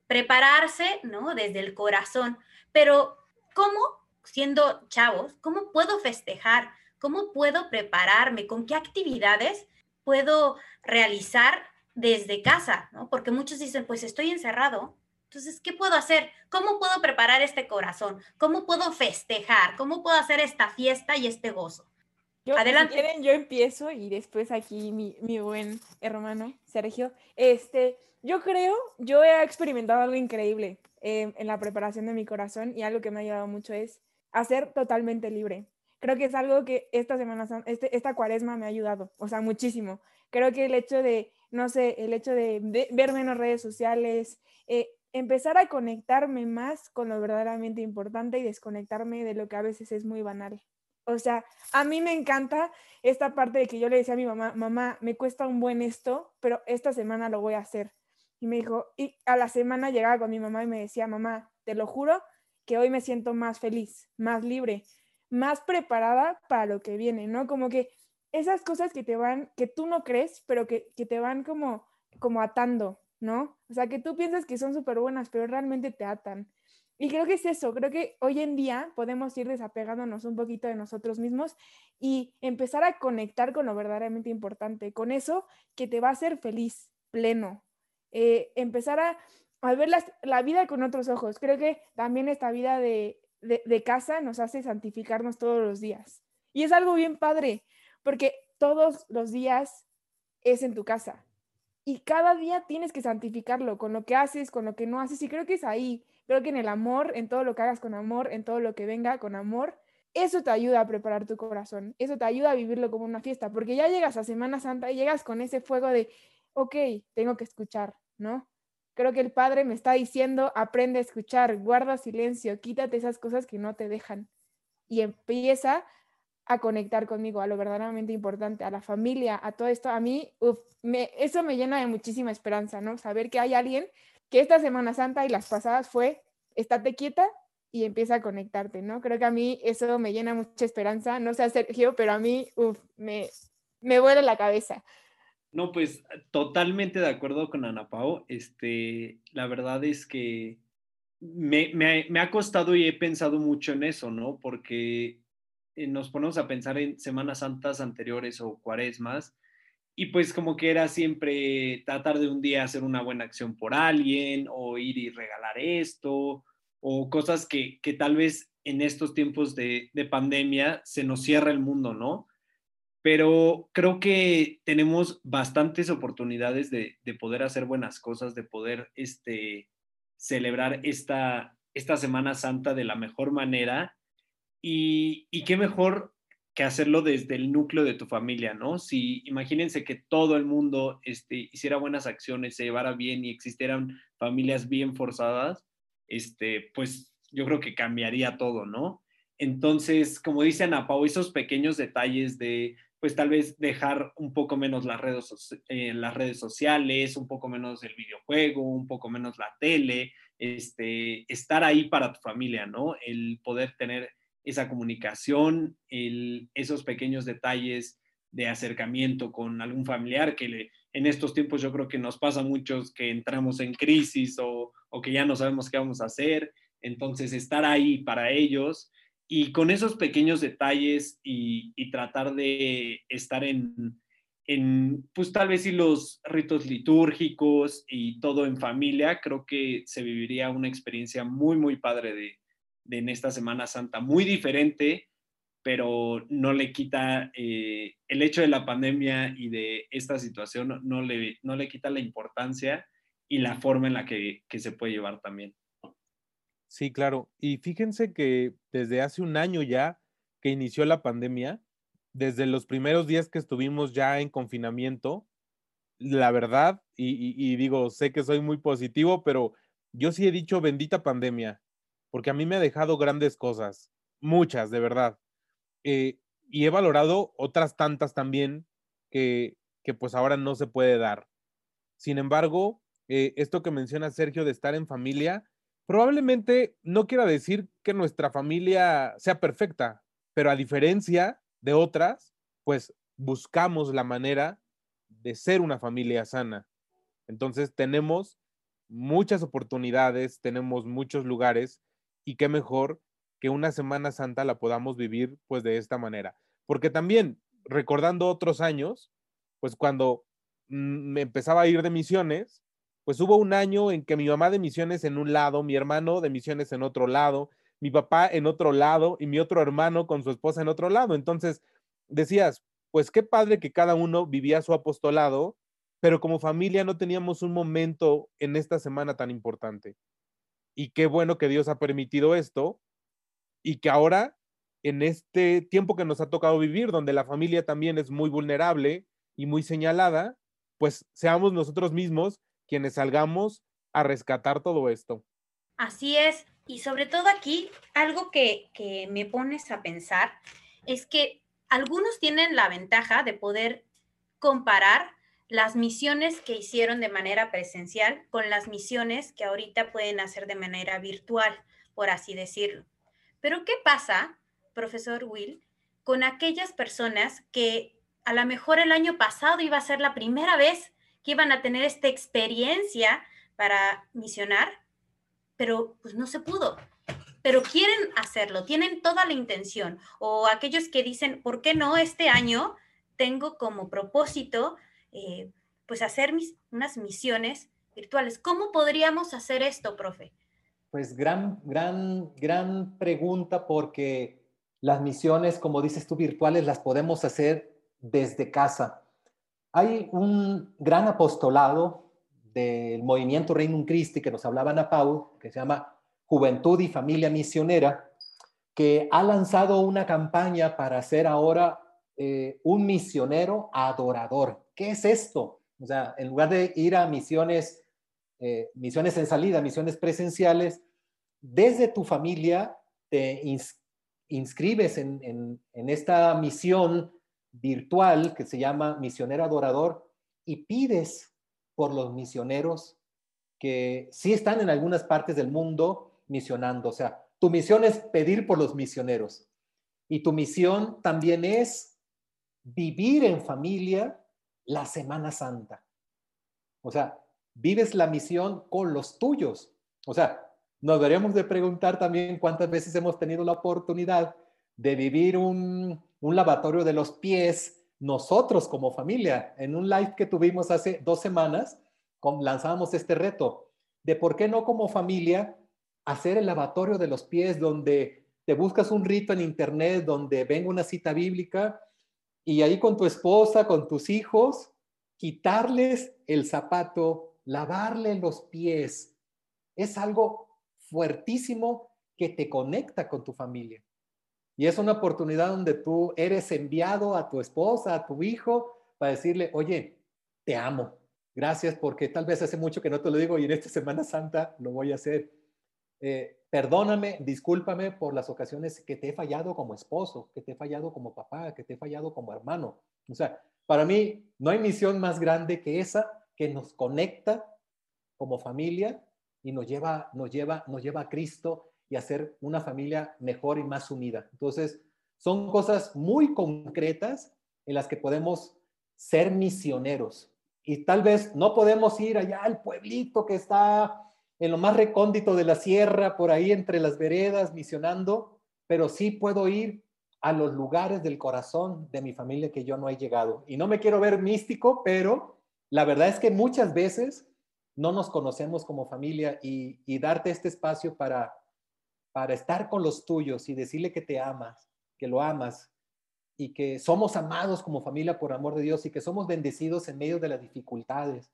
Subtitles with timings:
[0.07, 1.35] prepararse, ¿no?
[1.35, 2.39] Desde el corazón.
[2.73, 3.19] Pero,
[3.55, 3.81] ¿cómo,
[4.25, 6.73] siendo chavos, cómo puedo festejar?
[6.99, 8.47] ¿Cómo puedo prepararme?
[8.47, 9.67] ¿Con qué actividades
[10.05, 13.09] puedo realizar desde casa, ¿no?
[13.11, 14.97] Porque muchos dicen, pues estoy encerrado,
[15.33, 16.31] entonces, ¿qué puedo hacer?
[16.51, 18.23] ¿Cómo puedo preparar este corazón?
[18.37, 19.77] ¿Cómo puedo festejar?
[19.77, 21.87] ¿Cómo puedo hacer esta fiesta y este gozo?
[22.47, 22.95] Adelante.
[22.95, 27.13] Si quieren, yo empiezo y después aquí mi, mi, buen hermano Sergio.
[27.37, 32.73] Este, yo creo, yo he experimentado algo increíble em, en la preparación de mi corazón
[32.77, 34.01] y algo que me ha ayudado mucho es
[34.33, 35.67] hacer totalmente libre.
[36.01, 39.41] Creo que es algo que esta semana, este, esta cuaresma me ha ayudado, o sea,
[39.41, 40.01] muchísimo.
[40.31, 44.89] Creo que el hecho de no sé, el hecho de, ver menos redes sociales, eh,
[45.13, 49.93] empezar a conectarme más con lo verdaderamente importante y desconectarme de lo que a veces
[49.93, 50.63] es muy banal.
[51.04, 52.71] O sea, a mí me encanta
[53.02, 55.82] esta parte de que yo le decía a mi mamá, mamá, me cuesta un buen
[55.82, 57.92] esto, pero esta semana lo voy a hacer.
[58.40, 61.50] Y me dijo, y a la semana llegaba con mi mamá y me decía, mamá,
[61.64, 62.23] te lo juro
[62.64, 64.85] que hoy me siento más feliz, más libre,
[65.30, 67.47] más preparada para lo que viene, ¿no?
[67.47, 67.88] Como que
[68.32, 71.87] esas cosas que te van, que tú no crees, pero que, te van como,
[72.18, 73.59] como atando, ¿no?
[73.68, 76.52] O sea, que tú piensas que son súper buenas, pero realmente te atan.
[77.02, 80.68] Y creo que es eso, creo que hoy en día podemos ir desapegándonos un poquito
[80.68, 81.56] de nosotros mismos
[81.99, 85.44] y empezar a conectar con lo verdaderamente importante, con eso
[85.75, 87.64] que te va a hacer feliz, pleno.
[88.12, 89.18] Eh, empezar a,
[89.75, 89.88] ver
[90.23, 91.40] la vida con otros ojos.
[91.40, 96.23] Creo que también esta vida de, de casa nos hace santificarnos todos los días.
[96.52, 97.64] Y es algo bien padre,
[98.04, 99.88] porque todos los días
[100.42, 101.26] es en tu casa.
[101.85, 105.21] Y cada día tienes que santificarlo con lo que haces, con lo que no haces.
[105.21, 107.81] Y creo que es ahí Creo que en el amor, en todo lo que hagas
[107.81, 109.79] con amor, en todo lo que venga con amor,
[110.14, 113.50] eso te ayuda a preparar tu corazón, eso te ayuda a vivirlo como una fiesta,
[113.50, 116.11] porque ya llegas a Semana Santa y llegas con ese fuego de,
[116.52, 116.76] ok,
[117.14, 118.49] tengo que escuchar, ¿no?
[118.95, 123.47] Creo que el Padre me está diciendo, aprende a escuchar, guarda silencio, quítate esas cosas
[123.47, 124.29] que no te dejan
[124.87, 125.87] y empieza
[126.45, 129.88] a conectar conmigo, a lo verdaderamente importante, a la familia, a todo esto.
[129.88, 130.35] A mí,
[131.17, 132.99] eso me llena de muchísima esperanza, ¿no?
[132.99, 133.87] Saber que hay alguien
[134.33, 136.23] que esta Semana Santa y las pasadas fue,
[136.57, 137.29] estate quieta
[137.71, 139.03] y empieza a conectarte, ¿no?
[139.03, 142.49] Creo que a mí eso me llena mucha esperanza, no sé Sergio, pero a mí,
[142.57, 143.29] uf, me,
[143.83, 144.83] me vuela la cabeza.
[145.53, 148.25] No, pues totalmente de acuerdo con Ana Pao.
[148.27, 150.59] Este, la verdad es que
[151.21, 154.39] me, me, me, ha costado y he pensado mucho en eso, ¿no?
[154.41, 155.21] Porque
[155.77, 159.37] eh, nos ponemos a pensar en Semanas Santas anteriores o cuaresmas
[159.95, 163.75] y pues como que era siempre tratar de un día hacer una buena acción por
[163.75, 166.45] alguien o ir y regalar esto
[166.81, 171.51] o cosas que, que tal vez en estos tiempos de, de, pandemia se nos cierra
[171.51, 172.29] el mundo, ¿no?
[173.03, 179.69] Pero creo que tenemos bastantes oportunidades de, de poder hacer buenas cosas, de poder este,
[180.17, 183.97] celebrar esta, esta Semana Santa de la mejor manera.
[184.63, 186.12] Y, y qué mejor
[186.54, 188.78] que hacerlo desde el núcleo de tu familia, ¿no?
[188.78, 193.99] Si imagínense que todo el mundo este, hiciera buenas acciones, se llevara bien y existieran
[194.18, 195.64] familias bien forzadas,
[196.09, 199.02] este, pues yo creo que cambiaría todo, ¿no?
[199.38, 204.56] Entonces, como dice Ana Pau, esos pequeños detalles de, pues tal vez dejar un poco
[204.59, 209.38] menos las redes, eh, las redes sociales, un poco menos el videojuego, un poco menos
[209.38, 212.95] la tele, este, estar ahí para tu familia, ¿no?
[213.04, 214.10] El poder tener
[214.45, 218.00] esa comunicación, esos pequeños detalles
[218.31, 222.45] de acercamiento con algún familiar que en estos tiempos yo creo que nos pasa a
[222.45, 226.52] muchos que entramos en crisis o, que ya no sabemos qué vamos a hacer.
[226.81, 228.91] Entonces, estar ahí para ellos
[229.28, 234.00] y con esos pequeños detalles y, tratar de estar en,
[234.47, 240.02] en, pues tal vez y los ritos litúrgicos y todo en familia, creo que se
[240.02, 242.42] viviría una experiencia muy, muy padre de,
[242.84, 245.08] de en esta Semana Santa, muy diferente,
[245.62, 251.02] pero no le quita eh, el hecho de la pandemia y de esta situación, no
[251.02, 252.86] le, no le quita la importancia
[253.28, 255.54] y la forma en la que, que se puede llevar también.
[256.68, 257.30] Sí, claro.
[257.38, 260.00] Y fíjense que desde hace un año ya
[260.40, 261.60] que inició la pandemia,
[262.12, 265.26] desde los primeros días que estuvimos ya en confinamiento,
[265.99, 269.54] la verdad, y, y, digo, sé que soy muy positivo, pero
[269.92, 271.62] yo sí he dicho bendita pandemia,
[272.13, 275.19] porque a mí me ha dejado grandes cosas, muchas, de verdad.
[275.83, 278.67] Eh, y he valorado otras tantas también
[279.11, 281.27] que, que, pues ahora no se puede dar.
[281.97, 285.51] Sin embargo, eh, esto que menciona Sergio de estar en familia,
[285.87, 292.95] probablemente no quiera decir que nuestra familia sea perfecta, pero a diferencia de otras, pues
[293.17, 294.61] buscamos la manera
[295.09, 296.67] de ser una familia sana.
[297.27, 298.39] Entonces tenemos
[298.89, 301.81] muchas oportunidades, tenemos muchos lugares
[302.25, 303.00] y qué mejor
[303.41, 306.37] que una Semana Santa la podamos vivir pues de esta manera.
[306.67, 309.11] Porque también, recordando otros años,
[309.61, 310.25] pues cuando
[310.69, 312.63] me empezaba a ir de misiones,
[313.04, 316.21] pues hubo un año en que mi mamá de misiones en un lado, mi hermano
[316.21, 320.23] de misiones en otro lado, mi papá en otro lado y mi otro hermano con
[320.23, 321.15] su esposa en otro lado.
[321.17, 321.63] Entonces
[322.08, 325.56] decías, pues qué padre que cada uno vivía su apostolado,
[326.00, 329.97] pero como familia no teníamos un momento en esta semana tan importante.
[330.75, 332.80] Y qué bueno que Dios ha permitido esto
[333.63, 334.37] y que ahora,
[334.82, 339.06] en este tiempo que nos ha tocado vivir, donde la familia también es muy vulnerable
[339.37, 340.37] y muy señalada,
[340.78, 345.25] pues seamos nosotros mismos quienes salgamos a rescatar todo esto.
[345.76, 346.47] Así es.
[346.67, 350.32] Y sobre todo aquí, algo que, que me pones a pensar
[350.87, 353.85] es que algunos tienen la ventaja de poder
[354.39, 355.11] comparar
[355.52, 360.54] las misiones que hicieron de manera presencial con las misiones que ahorita pueden hacer de
[360.54, 361.62] manera virtual,
[361.95, 362.86] por así decirlo.
[363.43, 364.38] Pero ¿qué pasa,
[364.73, 365.62] profesor Will,
[366.04, 370.56] con aquellas personas que a lo mejor el año pasado iba a ser la primera
[370.56, 373.23] vez que iban a tener esta experiencia
[373.54, 374.73] para misionar,
[375.58, 376.78] pero pues no se pudo?
[377.43, 379.99] pero quieren hacerlo, tienen toda la intención.
[380.21, 382.76] O aquellos que dicen, ¿por qué no este año
[383.17, 384.76] tengo como propósito
[385.13, 385.51] eh,
[385.87, 388.39] pues hacer mis, unas misiones virtuales?
[388.39, 390.33] ¿Cómo podríamos hacer esto, profe?
[390.91, 394.43] Pues gran, gran, gran pregunta porque
[394.81, 399.03] las misiones, como dices tú, virtuales las podemos hacer desde casa.
[399.73, 402.11] Hay un gran apostolado
[402.53, 405.97] del movimiento Reino Christi que nos hablaba Ana Paul, que se llama
[406.27, 408.11] Juventud y Familia Misionera,
[408.75, 411.81] que ha lanzado una campaña para ser ahora
[412.17, 414.65] eh, un misionero adorador.
[414.82, 415.60] ¿Qué es esto?
[415.78, 417.84] O sea, en lugar de ir a misiones,
[418.40, 420.82] eh, misiones en salida, misiones presenciales,
[421.40, 422.76] desde tu familia
[423.08, 423.40] te
[424.26, 427.12] inscribes en, en esta misión
[427.52, 430.10] virtual que se llama Misionero Adorador
[430.45, 431.32] y pides
[431.76, 432.99] por los misioneros
[433.60, 436.88] que sí están en algunas partes del mundo misionando.
[436.88, 439.49] O sea, tu misión es pedir por los misioneros
[440.08, 442.00] y tu misión también es
[442.64, 444.18] vivir en familia
[444.67, 445.83] la Semana Santa.
[446.83, 447.19] O sea,
[447.55, 449.73] vives la misión con los tuyos.
[450.07, 454.35] O sea, nos deberíamos de preguntar también cuántas veces hemos tenido la oportunidad
[454.77, 460.27] de vivir un, un lavatorio de los pies, nosotros como familia, en un live que
[460.27, 461.79] tuvimos hace dos semanas,
[462.41, 463.69] lanzábamos este reto
[464.03, 465.57] de por qué no como familia
[466.05, 470.69] hacer el lavatorio de los pies donde te buscas un rito en internet, donde venga
[470.69, 471.81] una cita bíblica
[472.45, 474.71] y ahí con tu esposa, con tus hijos,
[475.17, 479.15] quitarles el zapato, lavarle los pies.
[479.76, 483.83] Es algo fuertísimo que te conecta con tu familia.
[484.57, 489.13] Y es una oportunidad donde tú eres enviado a tu esposa, a tu hijo, para
[489.13, 489.99] decirle, oye,
[490.45, 490.99] te amo.
[491.35, 494.05] Gracias porque tal vez hace mucho que no te lo digo y en esta Semana
[494.05, 495.33] Santa lo voy a hacer.
[496.00, 500.54] Eh, perdóname, discúlpame por las ocasiones que te he fallado como esposo, que te he
[500.54, 502.78] fallado como papá, que te he fallado como hermano.
[503.08, 507.43] O sea, para mí no hay misión más grande que esa que nos conecta
[508.19, 509.02] como familia
[509.43, 513.65] y nos lleva, nos lleva, nos lleva a Cristo y hacer una familia mejor y
[513.65, 514.28] más unida.
[514.32, 514.78] Entonces,
[515.17, 517.32] son cosas muy concretas
[517.65, 518.54] en las que podemos
[518.95, 520.30] ser misioneros.
[520.65, 524.12] Y tal vez no podemos ir allá al pueblito que está
[524.43, 529.13] en lo más recóndito de la sierra, por ahí entre las veredas, misionando, pero sí
[529.13, 529.85] puedo ir
[530.21, 533.45] a los lugares del corazón de mi familia que yo no he llegado.
[533.47, 535.39] Y no me quiero ver místico, pero
[535.71, 537.25] la verdad es que muchas veces
[537.76, 541.33] no nos conocemos como familia y, darte este espacio para
[542.13, 545.71] para estar con los tuyos y decirle que te amas, que lo amas
[546.37, 549.99] y que somos amados como familia por amor de Dios y que somos bendecidos en
[549.99, 551.31] medio de las dificultades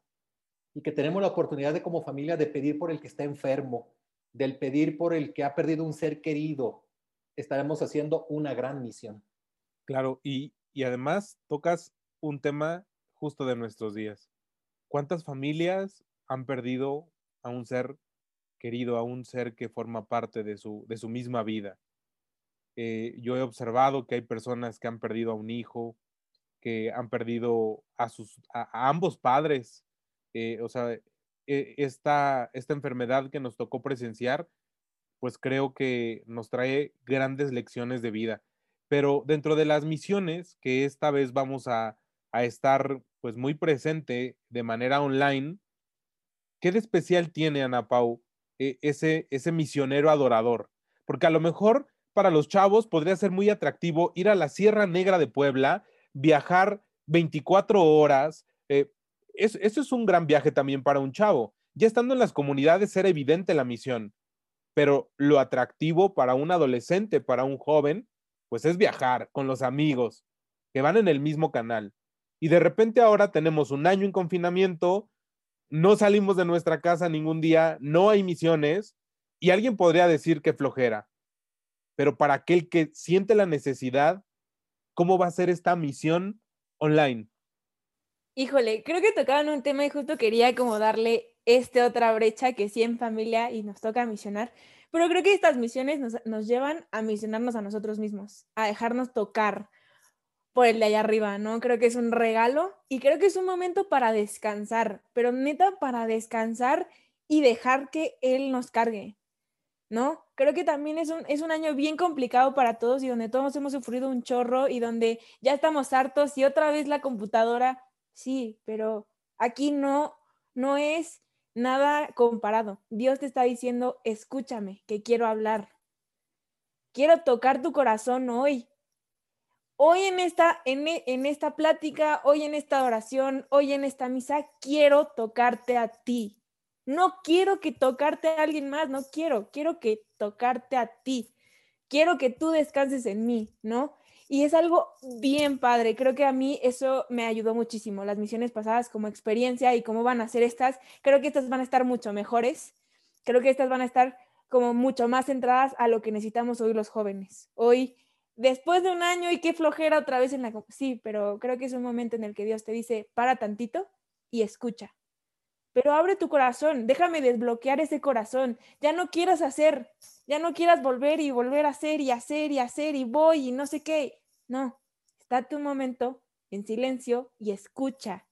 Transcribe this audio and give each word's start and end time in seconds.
y 0.79 0.83
que 0.83 0.93
tenemos 0.93 1.21
la 1.21 1.29
oportunidad 1.29 1.75
de 1.75 1.83
como 1.83 2.03
familia 2.03 2.37
de 2.37 2.47
pedir 2.47 2.79
por 2.79 2.91
el 2.91 3.01
que 3.01 3.09
está 3.09 3.25
enfermo, 3.25 3.93
del 4.33 4.59
pedir 4.59 4.97
por 4.97 5.13
el 5.13 5.35
que 5.35 5.43
ha 5.43 5.55
perdido 5.55 5.85
un 5.85 5.93
ser 5.93 6.21
querido, 6.21 6.85
estaremos 7.37 7.83
haciendo 7.83 8.27
una 8.27 8.55
gran 8.55 8.83
misión. 8.83 9.25
Claro, 9.85 10.21
y, 10.23 10.53
y 10.73 10.85
además 10.85 11.39
tocas 11.49 11.93
un 12.21 12.41
tema 12.41 12.87
justo 13.15 13.45
de 13.45 13.57
nuestros 13.57 13.95
días. 13.95 14.31
¿Cuántas 14.87 15.25
familias 15.25 16.05
han 16.29 16.47
perdido 16.47 17.11
a 17.43 17.49
un 17.49 17.67
ser 17.67 17.97
querido 18.59 18.97
a 18.97 19.03
un 19.03 19.25
ser 19.25 19.55
que 19.55 19.69
forma 19.69 20.05
parte 20.05 20.43
de 20.43 20.57
su, 20.57 20.85
de 20.89 20.97
su 20.97 21.09
misma 21.09 21.43
vida. 21.43 21.79
Eh, 22.77 23.17
yo 23.21 23.37
he 23.37 23.43
observado 23.43 24.07
que 24.07 24.17
hay 24.17 24.21
personas 24.21 24.79
que 24.79 24.89
han 24.89 25.01
perdido 25.01 25.33
a 25.33 25.35
un 25.35 25.51
hijo, 25.51 25.97
que 26.61 26.93
han 26.93 27.09
perdido 27.09 27.83
a, 27.97 28.09
sus, 28.09 28.41
a, 28.53 28.89
ambos 28.89 29.17
padres. 29.17 29.85
Eh, 30.35 30.59
o 30.63 30.69
sea, 30.69 30.93
e, 31.47 31.75
esta, 31.77 32.51
esta 32.53 32.75
enfermedad 32.75 33.31
que 33.31 33.41
nos 33.41 33.57
tocó 33.57 33.83
presenciar, 33.83 34.49
pues 35.21 35.39
creo 35.39 35.75
que 35.75 36.23
nos 36.27 36.51
trae 36.51 36.95
grandes 37.05 37.53
lecciones 37.53 38.03
de 38.03 38.11
vida. 38.11 38.43
Pero 38.89 39.25
dentro 39.27 39.57
de 39.57 39.65
las 39.65 39.85
misiones 39.85 40.57
que 40.61 40.85
esta 40.85 41.11
vez 41.11 41.33
vamos 41.33 41.67
a, 41.67 41.99
a 42.33 42.45
estar 42.45 43.03
pues 43.21 43.37
muy 43.37 43.55
presente 43.55 44.37
de 44.49 44.63
manera 44.63 45.01
online, 45.01 45.59
¿qué 46.61 46.73
de 46.73 46.79
especial 46.79 47.33
tiene 47.33 47.63
Ana 47.63 47.89
Pau 47.89 48.23
e, 48.59 48.79
ese, 48.83 49.29
ese 49.31 49.53
misionero 49.53 50.11
adorador. 50.11 50.71
Porque 51.05 51.27
a 51.27 51.31
lo 51.31 51.41
mejor 51.41 51.87
para 52.13 52.31
los 52.31 52.49
chavos 52.49 52.87
podría 52.87 53.17
ser 53.17 53.31
muy 53.31 53.51
atractivo 53.51 54.13
ir 54.15 54.29
a 54.29 54.35
la 54.35 54.49
Sierra 54.49 54.87
Negra 54.87 55.19
de 55.19 55.29
Puebla, 55.29 55.85
viajar 56.13 56.83
24 57.07 57.83
horas. 57.83 58.47
Eh, 58.69 58.91
eso 59.39 59.81
es 59.81 59.93
un 59.93 60.07
gran 60.07 60.27
viaje 60.27 60.53
también 60.53 60.83
para 60.83 61.01
un 61.01 61.13
chavo. 61.13 61.55
Ya 61.75 61.87
estando 61.87 62.15
en 62.15 62.21
las 62.21 62.33
comunidades 62.33 62.97
era 62.97 63.09
evidente 63.09 63.55
la 63.55 63.65
misión, 63.65 64.13
pero 64.75 65.11
lo 65.17 65.39
atractivo 65.39 66.15
para 66.15 66.35
un 66.35 66.51
adolescente, 66.51 67.21
para 67.21 67.45
un 67.45 67.59
joven, 67.59 68.09
pues 68.49 68.65
es 68.65 68.77
viajar 68.77 69.29
con 69.33 69.47
los 69.47 69.63
amigos 69.63 70.25
que 70.73 70.83
van 70.83 70.97
en 70.97 71.09
el 71.09 71.21
mismo 71.21 71.53
canal. 71.53 71.93
Y 72.41 72.49
de 72.49 72.61
repente 72.61 73.01
ahora 73.01 73.33
tenemos 73.33 73.71
un 73.71 73.87
año 73.87 74.05
en 74.05 74.13
confinamiento, 74.13 75.09
no 75.71 75.97
salimos 75.97 76.37
de 76.37 76.45
nuestra 76.45 76.81
casa 76.81 77.09
ningún 77.09 77.41
día, 77.41 77.79
no 77.81 78.11
hay 78.11 78.23
misiones, 78.23 78.97
y 79.41 79.51
alguien 79.51 79.77
podría 79.77 80.09
decir 80.09 80.43
que 80.43 80.53
flojera. 80.53 81.09
Pero 81.97 82.17
para 82.17 82.35
aquel 82.35 82.69
que 82.69 82.91
siente 82.93 83.35
la 83.35 83.47
necesidad, 83.47 84.23
¿cómo 84.95 85.19
va 85.19 85.27
a 85.27 85.33
ser 85.33 85.51
esta 85.51 85.77
misión 85.77 86.41
online? 86.79 87.29
Híjole, 88.39 88.85
creo 88.85 89.01
que 89.01 89.11
tocaban 89.11 89.49
un 89.49 89.65
tema 89.65 89.85
y 89.85 89.91
justo 89.91 90.17
quería 90.17 90.55
como 90.55 90.79
darle 90.79 91.35
este 91.45 91.83
otra 91.83 92.13
brecha 92.13 92.53
que 92.53 92.69
sí 92.69 92.85
en 92.85 92.97
familia 92.97 93.51
y 93.51 93.65
nos 93.65 93.81
toca 93.81 94.07
misionar, 94.07 94.53
pero 94.93 95.09
creo 95.09 95.25
que 95.25 95.35
estas 95.35 95.57
misiones 95.57 95.99
nos, 95.99 96.25
nos 96.25 96.47
llevan 96.47 96.87
a 96.93 97.03
misionarnos 97.03 97.57
a 97.57 97.63
nosotros 97.63 97.99
mismos, 97.99 98.47
a 98.55 98.69
dejarnos 98.69 99.13
tocar, 99.13 99.71
por 100.53 100.67
el 100.67 100.79
de 100.79 100.85
allá 100.85 101.01
arriba, 101.01 101.37
¿no? 101.39 101.59
Creo 101.59 101.81
que 101.81 101.87
es 101.87 101.97
un 101.97 102.13
regalo 102.13 102.77
y 102.89 103.01
creo 103.01 103.19
que 103.19 103.27
es 103.27 103.35
un 103.35 103.45
momento 103.45 103.89
para 103.89 104.13
descansar, 104.13 105.03
pero 105.15 105.33
neta 105.33 105.73
para 105.81 106.07
descansar 106.07 106.89
y 107.27 107.41
dejar 107.41 107.91
que 107.91 108.19
Él 108.23 108.53
nos 108.53 108.71
cargue, 108.71 109.17
¿no? 109.91 110.25
Creo 110.37 110.55
que 110.55 110.63
también 110.63 110.99
es 110.99 111.11
un, 111.11 111.25
es 111.27 111.43
un 111.43 111.51
año 111.51 111.75
bien 111.75 111.97
complicado 111.97 112.55
para 112.55 112.79
todos 112.79 113.03
y 113.03 113.09
donde 113.09 113.29
todos 113.29 113.57
hemos 113.57 113.73
sufrido 113.73 114.09
un 114.09 114.23
chorro 114.23 114.69
y 114.69 114.79
donde 114.79 115.19
ya 115.41 115.55
estamos 115.55 115.93
hartos 115.93 116.39
y 116.39 116.45
otra 116.45 116.71
vez 116.71 116.87
la 116.87 117.01
computadora, 117.01 117.83
sí, 118.19 118.61
pero 118.65 119.07
aquí 119.39 119.71
no, 119.71 120.17
no 120.55 120.77
es 120.77 121.23
nada 121.55 122.09
comparado. 122.15 122.83
Dios 122.91 123.21
te 123.21 123.27
está 123.27 123.45
diciendo, 123.45 124.01
escúchame, 124.05 124.83
que 124.87 125.03
quiero 125.03 125.27
hablar, 125.27 125.71
quiero 126.93 127.23
tocar 127.23 127.63
tu 127.63 127.73
corazón 127.73 128.29
hoy. 128.29 128.69
Hoy 129.77 130.01
en 130.01 130.19
esta, 130.19 130.61
en, 130.65 130.89
e, 130.89 131.05
en 131.07 131.27
esta 131.27 131.55
plática, 131.55 132.21
hoy 132.25 132.43
en 132.43 132.55
esta 132.55 132.83
oración, 132.83 133.47
hoy 133.51 133.73
en 133.73 133.85
esta 133.85 134.09
misa, 134.09 134.51
quiero 134.61 135.07
tocarte 135.07 135.77
a 135.77 135.87
ti. 135.87 136.43
No 136.85 137.21
quiero 137.23 137.61
que 137.61 137.71
tocarte 137.71 138.29
a 138.29 138.43
alguien 138.43 138.69
más, 138.69 138.89
no 138.89 139.05
quiero, 139.05 139.51
quiero 139.53 139.79
que 139.79 140.03
tocarte 140.17 140.77
a 140.77 140.89
ti. 141.05 141.33
Quiero 141.87 142.19
que 142.19 142.31
tú 142.31 142.51
descanses 142.51 143.07
en 143.07 143.27
mí, 143.27 143.57
¿no? 143.63 143.98
Y 144.29 144.45
es 144.45 144.53
algo 144.53 144.89
bien 145.21 145.59
padre. 145.59 145.97
Creo 145.97 146.15
que 146.15 146.27
a 146.27 146.33
mí 146.33 146.61
eso 146.63 147.07
me 147.09 147.25
ayudó 147.25 147.55
muchísimo. 147.55 148.05
Las 148.05 148.19
misiones 148.19 148.53
pasadas 148.53 148.91
como 148.91 149.09
experiencia 149.09 149.75
y 149.75 149.83
cómo 149.83 150.03
van 150.03 150.21
a 150.21 150.29
ser 150.29 150.43
estas, 150.43 150.79
creo 151.03 151.21
que 151.21 151.29
estas 151.29 151.49
van 151.49 151.61
a 151.61 151.63
estar 151.63 151.85
mucho 151.85 152.13
mejores. 152.13 152.75
Creo 153.25 153.41
que 153.41 153.51
estas 153.51 153.71
van 153.71 153.81
a 153.81 153.87
estar 153.87 154.19
como 154.49 154.75
mucho 154.75 155.09
más 155.09 155.27
centradas 155.27 155.75
a 155.79 155.89
lo 155.89 156.03
que 156.03 156.13
necesitamos 156.13 156.61
hoy 156.61 156.75
los 156.75 156.89
jóvenes. 156.89 157.51
Hoy, 157.55 157.97
después 158.37 158.83
de 158.83 158.91
un 158.91 159.03
año 159.03 159.31
y 159.31 159.41
qué 159.41 159.55
flojera 159.55 159.99
otra 159.99 160.19
vez 160.19 160.33
en 160.33 160.43
la... 160.43 160.53
Sí, 160.69 161.01
pero 161.03 161.39
creo 161.39 161.59
que 161.59 161.65
es 161.65 161.73
un 161.73 161.83
momento 161.83 162.17
en 162.17 162.25
el 162.25 162.35
que 162.35 162.45
Dios 162.45 162.65
te 162.65 162.73
dice, 162.73 163.11
para 163.15 163.37
tantito 163.37 163.89
y 164.31 164.43
escucha. 164.43 164.95
Pero 165.81 165.93
abre 165.93 166.17
tu 166.17 166.29
corazón, 166.29 166.89
déjame 166.89 167.21
desbloquear 167.21 167.79
ese 167.79 168.01
corazón. 168.01 168.59
Ya 168.81 168.93
no 168.93 169.11
quieras 169.11 169.43
hacer, 169.43 169.93
ya 170.27 170.41
no 170.41 170.53
quieras 170.53 170.83
volver 170.83 171.21
y 171.21 171.31
volver 171.31 171.67
a 171.67 171.69
hacer 171.69 172.01
y 172.01 172.11
hacer 172.11 172.51
y 172.51 172.59
hacer 172.59 172.97
y 172.97 173.05
voy 173.05 173.49
y 173.49 173.53
no 173.53 173.65
sé 173.65 173.85
qué. 173.85 174.21
No, 174.49 174.81
estate 175.21 175.55
un 175.55 175.63
momento 175.63 176.21
en 176.51 176.67
silencio 176.67 177.31
y 177.39 177.53
escucha. 177.53 178.27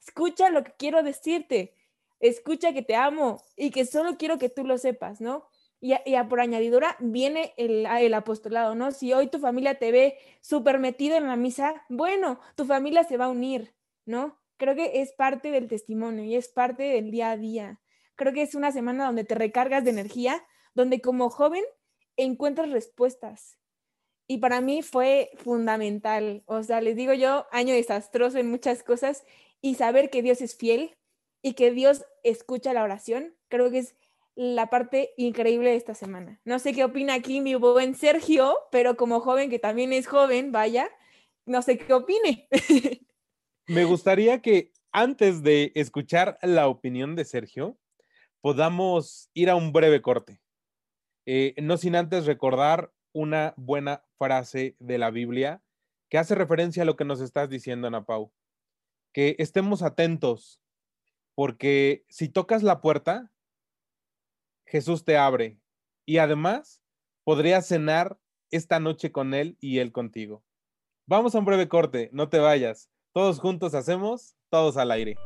Escucha 0.00 0.50
lo 0.50 0.62
que 0.62 0.72
quiero 0.78 1.02
decirte. 1.02 1.74
Escucha 2.20 2.72
que 2.72 2.82
te 2.82 2.94
amo 2.94 3.42
y 3.56 3.72
que 3.72 3.84
solo 3.84 4.16
quiero 4.16 4.38
que 4.38 4.48
tú 4.48 4.64
lo 4.64 4.78
sepas, 4.78 5.20
¿no? 5.20 5.48
Y, 5.80 5.96
por 6.28 6.38
añadidura 6.38 6.96
viene 7.00 7.54
el, 7.56 7.86
el, 7.86 8.14
apostolado, 8.14 8.76
¿no? 8.76 8.92
Si 8.92 9.12
hoy 9.12 9.26
tu 9.26 9.40
familia 9.40 9.80
te 9.80 9.90
ve 9.90 10.16
súper 10.40 10.78
metido 10.78 11.16
en 11.16 11.26
la 11.26 11.34
misa, 11.34 11.84
bueno, 11.88 12.38
tu 12.54 12.64
familia 12.66 13.02
se 13.02 13.16
va 13.16 13.24
a 13.24 13.30
unir, 13.30 13.74
¿no? 14.04 14.38
Creo 14.58 14.74
que 14.74 15.00
es 15.00 15.12
parte 15.12 15.50
del 15.50 15.68
testimonio 15.68 16.24
y 16.24 16.36
es 16.36 16.48
parte 16.48 16.82
del 16.82 17.10
día 17.10 17.30
a 17.30 17.36
día. 17.36 17.80
Creo 18.16 18.32
que 18.32 18.42
es 18.42 18.54
una 18.54 18.72
semana 18.72 19.06
donde 19.06 19.24
te 19.24 19.36
recargas 19.36 19.84
de 19.84 19.90
energía, 19.90 20.44
donde 20.74 21.00
como 21.00 21.30
joven 21.30 21.64
encuentras 22.16 22.70
respuestas. 22.70 23.56
Y 24.26 24.38
para 24.38 24.60
mí 24.60 24.82
fue 24.82 25.30
fundamental. 25.36 26.42
O 26.46 26.62
sea, 26.62 26.80
les 26.80 26.96
digo 26.96 27.14
yo, 27.14 27.46
año 27.52 27.72
desastroso 27.72 28.38
en 28.38 28.50
muchas 28.50 28.82
cosas 28.82 29.24
y 29.62 29.76
saber 29.76 30.10
que 30.10 30.22
Dios 30.22 30.42
es 30.42 30.56
fiel 30.56 30.98
y 31.40 31.54
que 31.54 31.70
Dios 31.70 32.04
escucha 32.24 32.72
la 32.72 32.82
oración, 32.82 33.36
creo 33.48 33.70
que 33.70 33.78
es 33.78 33.96
la 34.34 34.70
parte 34.70 35.14
increíble 35.16 35.70
de 35.70 35.76
esta 35.76 35.94
semana. 35.94 36.40
No 36.44 36.58
sé 36.58 36.72
qué 36.72 36.84
opina 36.84 37.14
aquí 37.14 37.40
mi 37.40 37.54
buen 37.54 37.94
Sergio, 37.94 38.56
pero 38.70 38.96
como 38.96 39.20
joven 39.20 39.50
que 39.50 39.58
también 39.58 39.92
es 39.92 40.06
joven, 40.06 40.52
vaya, 40.52 40.90
no 41.46 41.62
sé 41.62 41.78
qué 41.78 41.92
opine. 41.92 42.48
Me 43.68 43.84
gustaría 43.84 44.40
que 44.40 44.72
antes 44.92 45.42
de 45.42 45.72
escuchar 45.74 46.38
la 46.40 46.68
opinión 46.68 47.14
de 47.16 47.26
Sergio, 47.26 47.78
podamos 48.40 49.28
ir 49.34 49.50
a 49.50 49.56
un 49.56 49.74
breve 49.74 50.00
corte. 50.00 50.40
Eh, 51.26 51.54
no 51.60 51.76
sin 51.76 51.94
antes 51.94 52.24
recordar 52.24 52.94
una 53.12 53.52
buena 53.58 54.02
frase 54.16 54.74
de 54.78 54.96
la 54.96 55.10
Biblia 55.10 55.62
que 56.08 56.16
hace 56.16 56.34
referencia 56.34 56.82
a 56.82 56.86
lo 56.86 56.96
que 56.96 57.04
nos 57.04 57.20
estás 57.20 57.50
diciendo, 57.50 57.88
Ana 57.88 58.06
Pau. 58.06 58.32
Que 59.12 59.36
estemos 59.38 59.82
atentos, 59.82 60.62
porque 61.34 62.06
si 62.08 62.30
tocas 62.30 62.62
la 62.62 62.80
puerta, 62.80 63.30
Jesús 64.64 65.04
te 65.04 65.18
abre 65.18 65.60
y 66.06 66.16
además 66.16 66.82
podrías 67.22 67.68
cenar 67.68 68.18
esta 68.50 68.80
noche 68.80 69.12
con 69.12 69.34
Él 69.34 69.58
y 69.60 69.80
Él 69.80 69.92
contigo. 69.92 70.42
Vamos 71.06 71.34
a 71.34 71.38
un 71.40 71.44
breve 71.44 71.68
corte, 71.68 72.08
no 72.14 72.30
te 72.30 72.38
vayas. 72.38 72.88
Todos 73.18 73.40
juntos 73.40 73.74
hacemos, 73.74 74.36
todos 74.48 74.76
al 74.76 74.92
aire. 74.92 75.16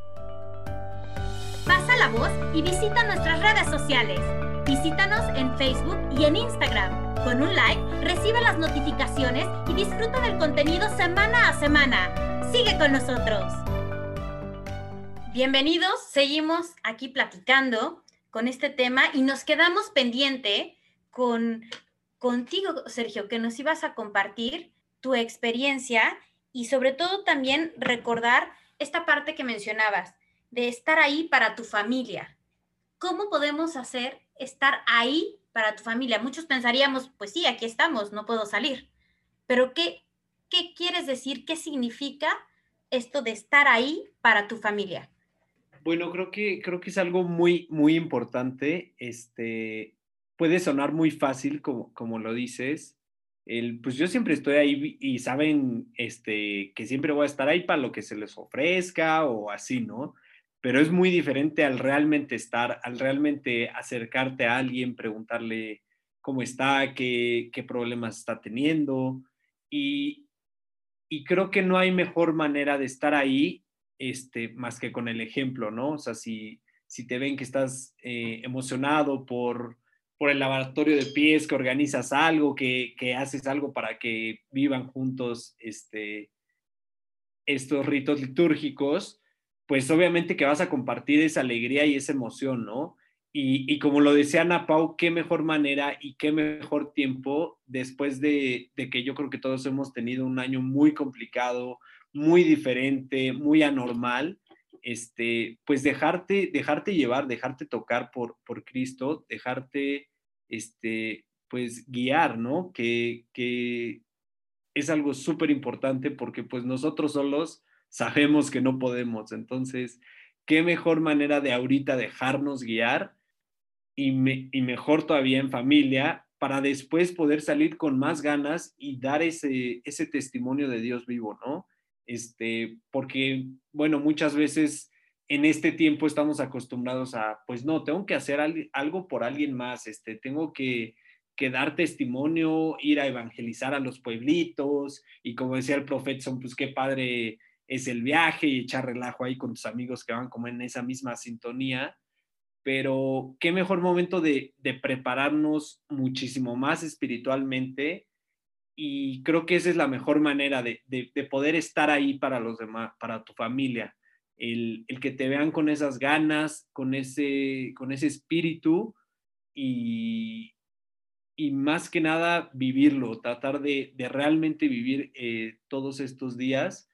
Pasa 1.63 1.95
la 1.95 2.09
voz 2.09 2.31
y 2.55 2.63
visita 2.63 3.03
nuestras 3.03 3.39
redes 3.39 3.67
sociales. 3.69 4.19
Visítanos 4.65 5.21
en 5.37 5.55
Facebook 5.59 5.99
y 6.17 6.25
en 6.25 6.35
Instagram. 6.37 7.13
Con 7.23 7.43
un 7.43 7.53
like, 7.53 7.79
recibe 8.01 8.41
las 8.41 8.57
notificaciones 8.57 9.45
y 9.69 9.73
disfruta 9.75 10.19
del 10.21 10.39
contenido 10.39 10.89
semana 10.97 11.49
a 11.49 11.59
semana. 11.59 12.51
Sigue 12.51 12.75
con 12.79 12.93
nosotros. 12.93 13.53
Bienvenidos, 15.31 15.93
seguimos 16.09 16.71
aquí 16.81 17.09
platicando 17.09 18.03
con 18.31 18.47
este 18.47 18.71
tema 18.71 19.03
y 19.13 19.21
nos 19.21 19.43
quedamos 19.43 19.91
pendiente 19.91 20.79
con 21.11 21.61
contigo, 22.17 22.73
Sergio, 22.87 23.27
que 23.27 23.37
nos 23.37 23.59
ibas 23.59 23.83
a 23.83 23.93
compartir 23.93 24.73
tu 24.99 25.13
experiencia 25.13 26.17
y 26.53 26.65
sobre 26.65 26.93
todo 26.93 27.23
también 27.23 27.73
recordar 27.77 28.53
esta 28.79 29.05
parte 29.05 29.35
que 29.35 29.43
mencionabas, 29.43 30.15
de 30.51 30.67
estar 30.67 30.99
ahí 30.99 31.23
para 31.23 31.55
tu 31.55 31.63
familia. 31.63 32.37
¿Cómo 32.99 33.29
podemos 33.29 33.75
hacer 33.75 34.21
estar 34.39 34.81
ahí 34.85 35.39
para 35.51 35.75
tu 35.75 35.83
familia? 35.83 36.19
Muchos 36.19 36.45
pensaríamos, 36.45 37.09
pues 37.17 37.33
sí, 37.33 37.47
aquí 37.47 37.65
estamos, 37.65 38.13
no 38.13 38.25
puedo 38.25 38.45
salir. 38.45 38.89
Pero 39.47 39.73
¿qué, 39.73 40.03
qué 40.49 40.73
quieres 40.75 41.07
decir? 41.07 41.43
¿Qué 41.43 41.55
significa 41.55 42.29
esto 42.91 43.23
de 43.23 43.31
estar 43.31 43.67
ahí 43.67 44.03
para 44.21 44.47
tu 44.47 44.57
familia? 44.57 45.09
Bueno, 45.83 46.11
creo 46.11 46.31
que, 46.31 46.61
creo 46.61 46.79
que 46.79 46.91
es 46.91 46.97
algo 46.97 47.23
muy, 47.23 47.67
muy 47.69 47.95
importante. 47.95 48.93
Este, 48.99 49.97
puede 50.37 50.59
sonar 50.59 50.93
muy 50.93 51.11
fácil, 51.11 51.61
como, 51.61 51.93
como 51.93 52.19
lo 52.19 52.33
dices. 52.33 52.97
El, 53.45 53.79
pues 53.79 53.95
yo 53.95 54.07
siempre 54.07 54.33
estoy 54.33 54.55
ahí 54.55 54.97
y 54.99 55.19
saben 55.19 55.91
este, 55.95 56.71
que 56.75 56.85
siempre 56.85 57.11
voy 57.11 57.23
a 57.23 57.27
estar 57.27 57.49
ahí 57.49 57.63
para 57.63 57.81
lo 57.81 57.91
que 57.91 58.01
se 58.01 58.15
les 58.15 58.37
ofrezca 58.37 59.25
o 59.25 59.51
así, 59.51 59.81
¿no? 59.81 60.15
pero 60.63 60.79
es 60.79 60.89
muy 60.89 61.09
diferente 61.09 61.65
al 61.65 61.77
realmente 61.77 62.35
estar, 62.35 62.79
al 62.83 62.97
realmente 62.97 63.67
acercarte 63.67 64.45
a 64.45 64.59
alguien, 64.59 64.95
preguntarle 64.95 65.83
cómo 66.21 66.41
está, 66.41 66.93
qué, 66.93 67.49
qué 67.51 67.63
problemas 67.63 68.19
está 68.19 68.39
teniendo. 68.39 69.21
Y, 69.69 70.25
y, 71.09 71.25
creo 71.25 71.51
que 71.51 71.63
no 71.63 71.77
hay 71.77 71.91
mejor 71.91 72.31
manera 72.31 72.77
de 72.77 72.85
estar 72.85 73.13
ahí 73.13 73.65
este, 73.99 74.53
más 74.53 74.79
que 74.79 74.93
con 74.93 75.09
el 75.09 75.19
ejemplo, 75.19 75.69
¿no? 75.69 75.89
O 75.89 75.97
sea, 75.97 76.13
si, 76.13 76.61
si 76.87 77.05
te 77.05 77.19
ven 77.19 77.35
que 77.35 77.43
estás 77.43 77.93
eh, 78.01 78.39
emocionado 78.45 79.25
por, 79.25 79.77
por 80.23 80.29
el 80.29 80.39
laboratorio 80.39 80.95
de 80.95 81.07
pies, 81.07 81.47
que 81.47 81.55
organizas 81.55 82.13
algo, 82.13 82.55
que, 82.55 82.95
que 82.97 83.13
haces 83.13 83.45
algo 83.45 83.73
para 83.73 83.99
que 83.99 84.39
vivan 84.51 84.87
juntos 84.87 85.53
este, 85.59 86.31
estos 87.45 87.85
ritos 87.85 88.21
litúrgicos, 88.21 89.21
pues 89.67 89.91
obviamente 89.91 90.37
que 90.37 90.45
vas 90.45 90.61
a 90.61 90.69
compartir 90.69 91.19
esa 91.19 91.41
alegría 91.41 91.85
y 91.85 91.95
esa 91.95 92.13
emoción, 92.13 92.63
¿no? 92.63 92.95
Y, 93.33 93.79
como 93.79 93.99
lo 93.99 94.13
decía 94.13 94.43
Ana 94.43 94.65
Pau, 94.65 94.95
qué 94.95 95.11
mejor 95.11 95.43
manera 95.43 95.97
y 95.99 96.15
qué 96.15 96.31
mejor 96.31 96.93
tiempo 96.93 97.59
después 97.65 98.21
de, 98.21 98.71
que 98.77 99.03
yo 99.03 99.15
creo 99.15 99.29
que 99.29 99.39
todos 99.39 99.65
hemos 99.65 99.91
tenido 99.91 100.25
un 100.25 100.39
año 100.39 100.61
muy 100.61 100.93
complicado, 100.93 101.79
muy 102.13 102.45
diferente, 102.45 103.33
muy 103.33 103.61
anormal, 103.61 104.39
este, 104.83 105.59
pues 105.65 105.83
dejarte, 105.83 106.49
dejarte 106.53 106.95
llevar, 106.95 107.27
dejarte 107.27 107.65
tocar 107.65 108.09
por, 108.11 108.37
por 108.45 108.63
Cristo, 108.63 109.25
dejarte, 109.27 110.12
este, 110.55 111.25
pues 111.49 111.89
guiar, 111.89 112.37
¿no? 112.37 112.71
Que, 112.73 113.25
que 113.33 114.01
es 114.75 114.89
algo 114.89 115.13
súper 115.13 115.51
importante 115.51 116.11
porque 116.11 116.43
pues 116.43 116.63
nosotros 116.63 117.13
solos 117.13 117.63
sabemos 117.89 118.51
que 118.51 118.61
no 118.61 118.79
podemos. 118.79 119.31
Entonces, 119.31 119.99
qué 120.45 120.63
mejor 120.63 120.99
manera 120.99 121.41
de 121.41 121.53
ahorita 121.53 121.95
dejarnos 121.95 122.63
guiar 122.63 123.15
y, 123.95 124.11
mejor 124.11 125.05
todavía 125.05 125.39
en 125.39 125.51
familia 125.51 126.25
para 126.39 126.61
después 126.61 127.11
poder 127.11 127.41
salir 127.41 127.77
con 127.77 127.97
más 127.97 128.21
ganas 128.21 128.73
y 128.77 128.99
dar 128.99 129.21
ese, 129.21 129.81
ese 129.85 130.05
testimonio 130.07 130.67
de 130.67 130.81
Dios 130.81 131.05
vivo, 131.05 131.39
¿no? 131.45 131.67
Este, 132.05 132.79
porque, 132.91 133.45
bueno, 133.71 133.99
muchas 133.99 134.35
veces 134.35 134.91
en 135.27 135.45
este 135.45 135.71
tiempo 135.71 136.07
estamos 136.07 136.39
acostumbrados 136.39 137.15
a, 137.15 137.39
pues 137.47 137.65
no, 137.65 137.83
tengo 137.83 138.05
que 138.05 138.15
hacer 138.15 138.39
algo 138.73 139.07
por 139.07 139.23
alguien 139.23 139.53
más, 139.53 139.87
este, 139.87 140.15
tengo 140.15 140.53
que, 140.53 140.95
que 141.35 141.49
dar 141.49 141.75
testimonio, 141.75 142.77
ir 142.79 142.99
a 142.99 143.07
evangelizar 143.07 143.73
a 143.73 143.79
los 143.79 143.99
pueblitos 143.99 145.03
y 145.23 145.35
como 145.35 145.55
decía 145.55 145.75
el 145.75 145.85
profeta, 145.85 146.31
pues 146.39 146.55
qué 146.55 146.67
padre 146.67 147.39
es 147.67 147.87
el 147.87 148.03
viaje 148.03 148.47
y 148.47 148.59
echar 148.59 148.85
relajo 148.85 149.23
ahí 149.23 149.37
con 149.37 149.51
tus 149.51 149.65
amigos 149.65 150.03
que 150.03 150.13
van 150.13 150.29
como 150.29 150.47
en 150.47 150.61
esa 150.61 150.83
misma 150.83 151.15
sintonía. 151.15 151.97
Pero 152.63 153.35
qué 153.39 153.51
mejor 153.51 153.81
momento 153.81 154.21
de, 154.21 154.53
prepararnos 154.81 155.83
muchísimo 155.89 156.55
más 156.55 156.83
espiritualmente 156.83 158.07
y 158.75 159.21
creo 159.23 159.45
que 159.45 159.55
esa 159.55 159.69
es 159.69 159.75
la 159.75 159.87
mejor 159.87 160.19
manera 160.19 160.63
de, 160.63 160.81
poder 161.29 161.55
estar 161.55 161.89
ahí 161.89 162.17
para 162.19 162.39
los 162.39 162.57
demás, 162.57 162.93
para 162.99 163.23
tu 163.23 163.33
familia. 163.33 163.95
El, 164.45 164.85
que 164.99 165.11
te 165.11 165.29
vean 165.29 165.51
con 165.51 165.69
esas 165.69 165.99
ganas, 165.99 166.67
con 166.73 166.93
ese, 166.93 167.73
con 167.77 167.93
ese 167.93 168.07
espíritu 168.07 168.93
y, 169.55 170.53
y 171.37 171.51
más 171.51 171.89
que 171.89 172.01
nada 172.01 172.49
vivirlo, 172.53 173.21
tratar 173.21 173.61
de, 173.61 173.93
realmente 173.97 174.67
vivir 174.67 175.13
eh, 175.15 175.59
todos 175.69 176.01
estos 176.01 176.37
días 176.37 176.89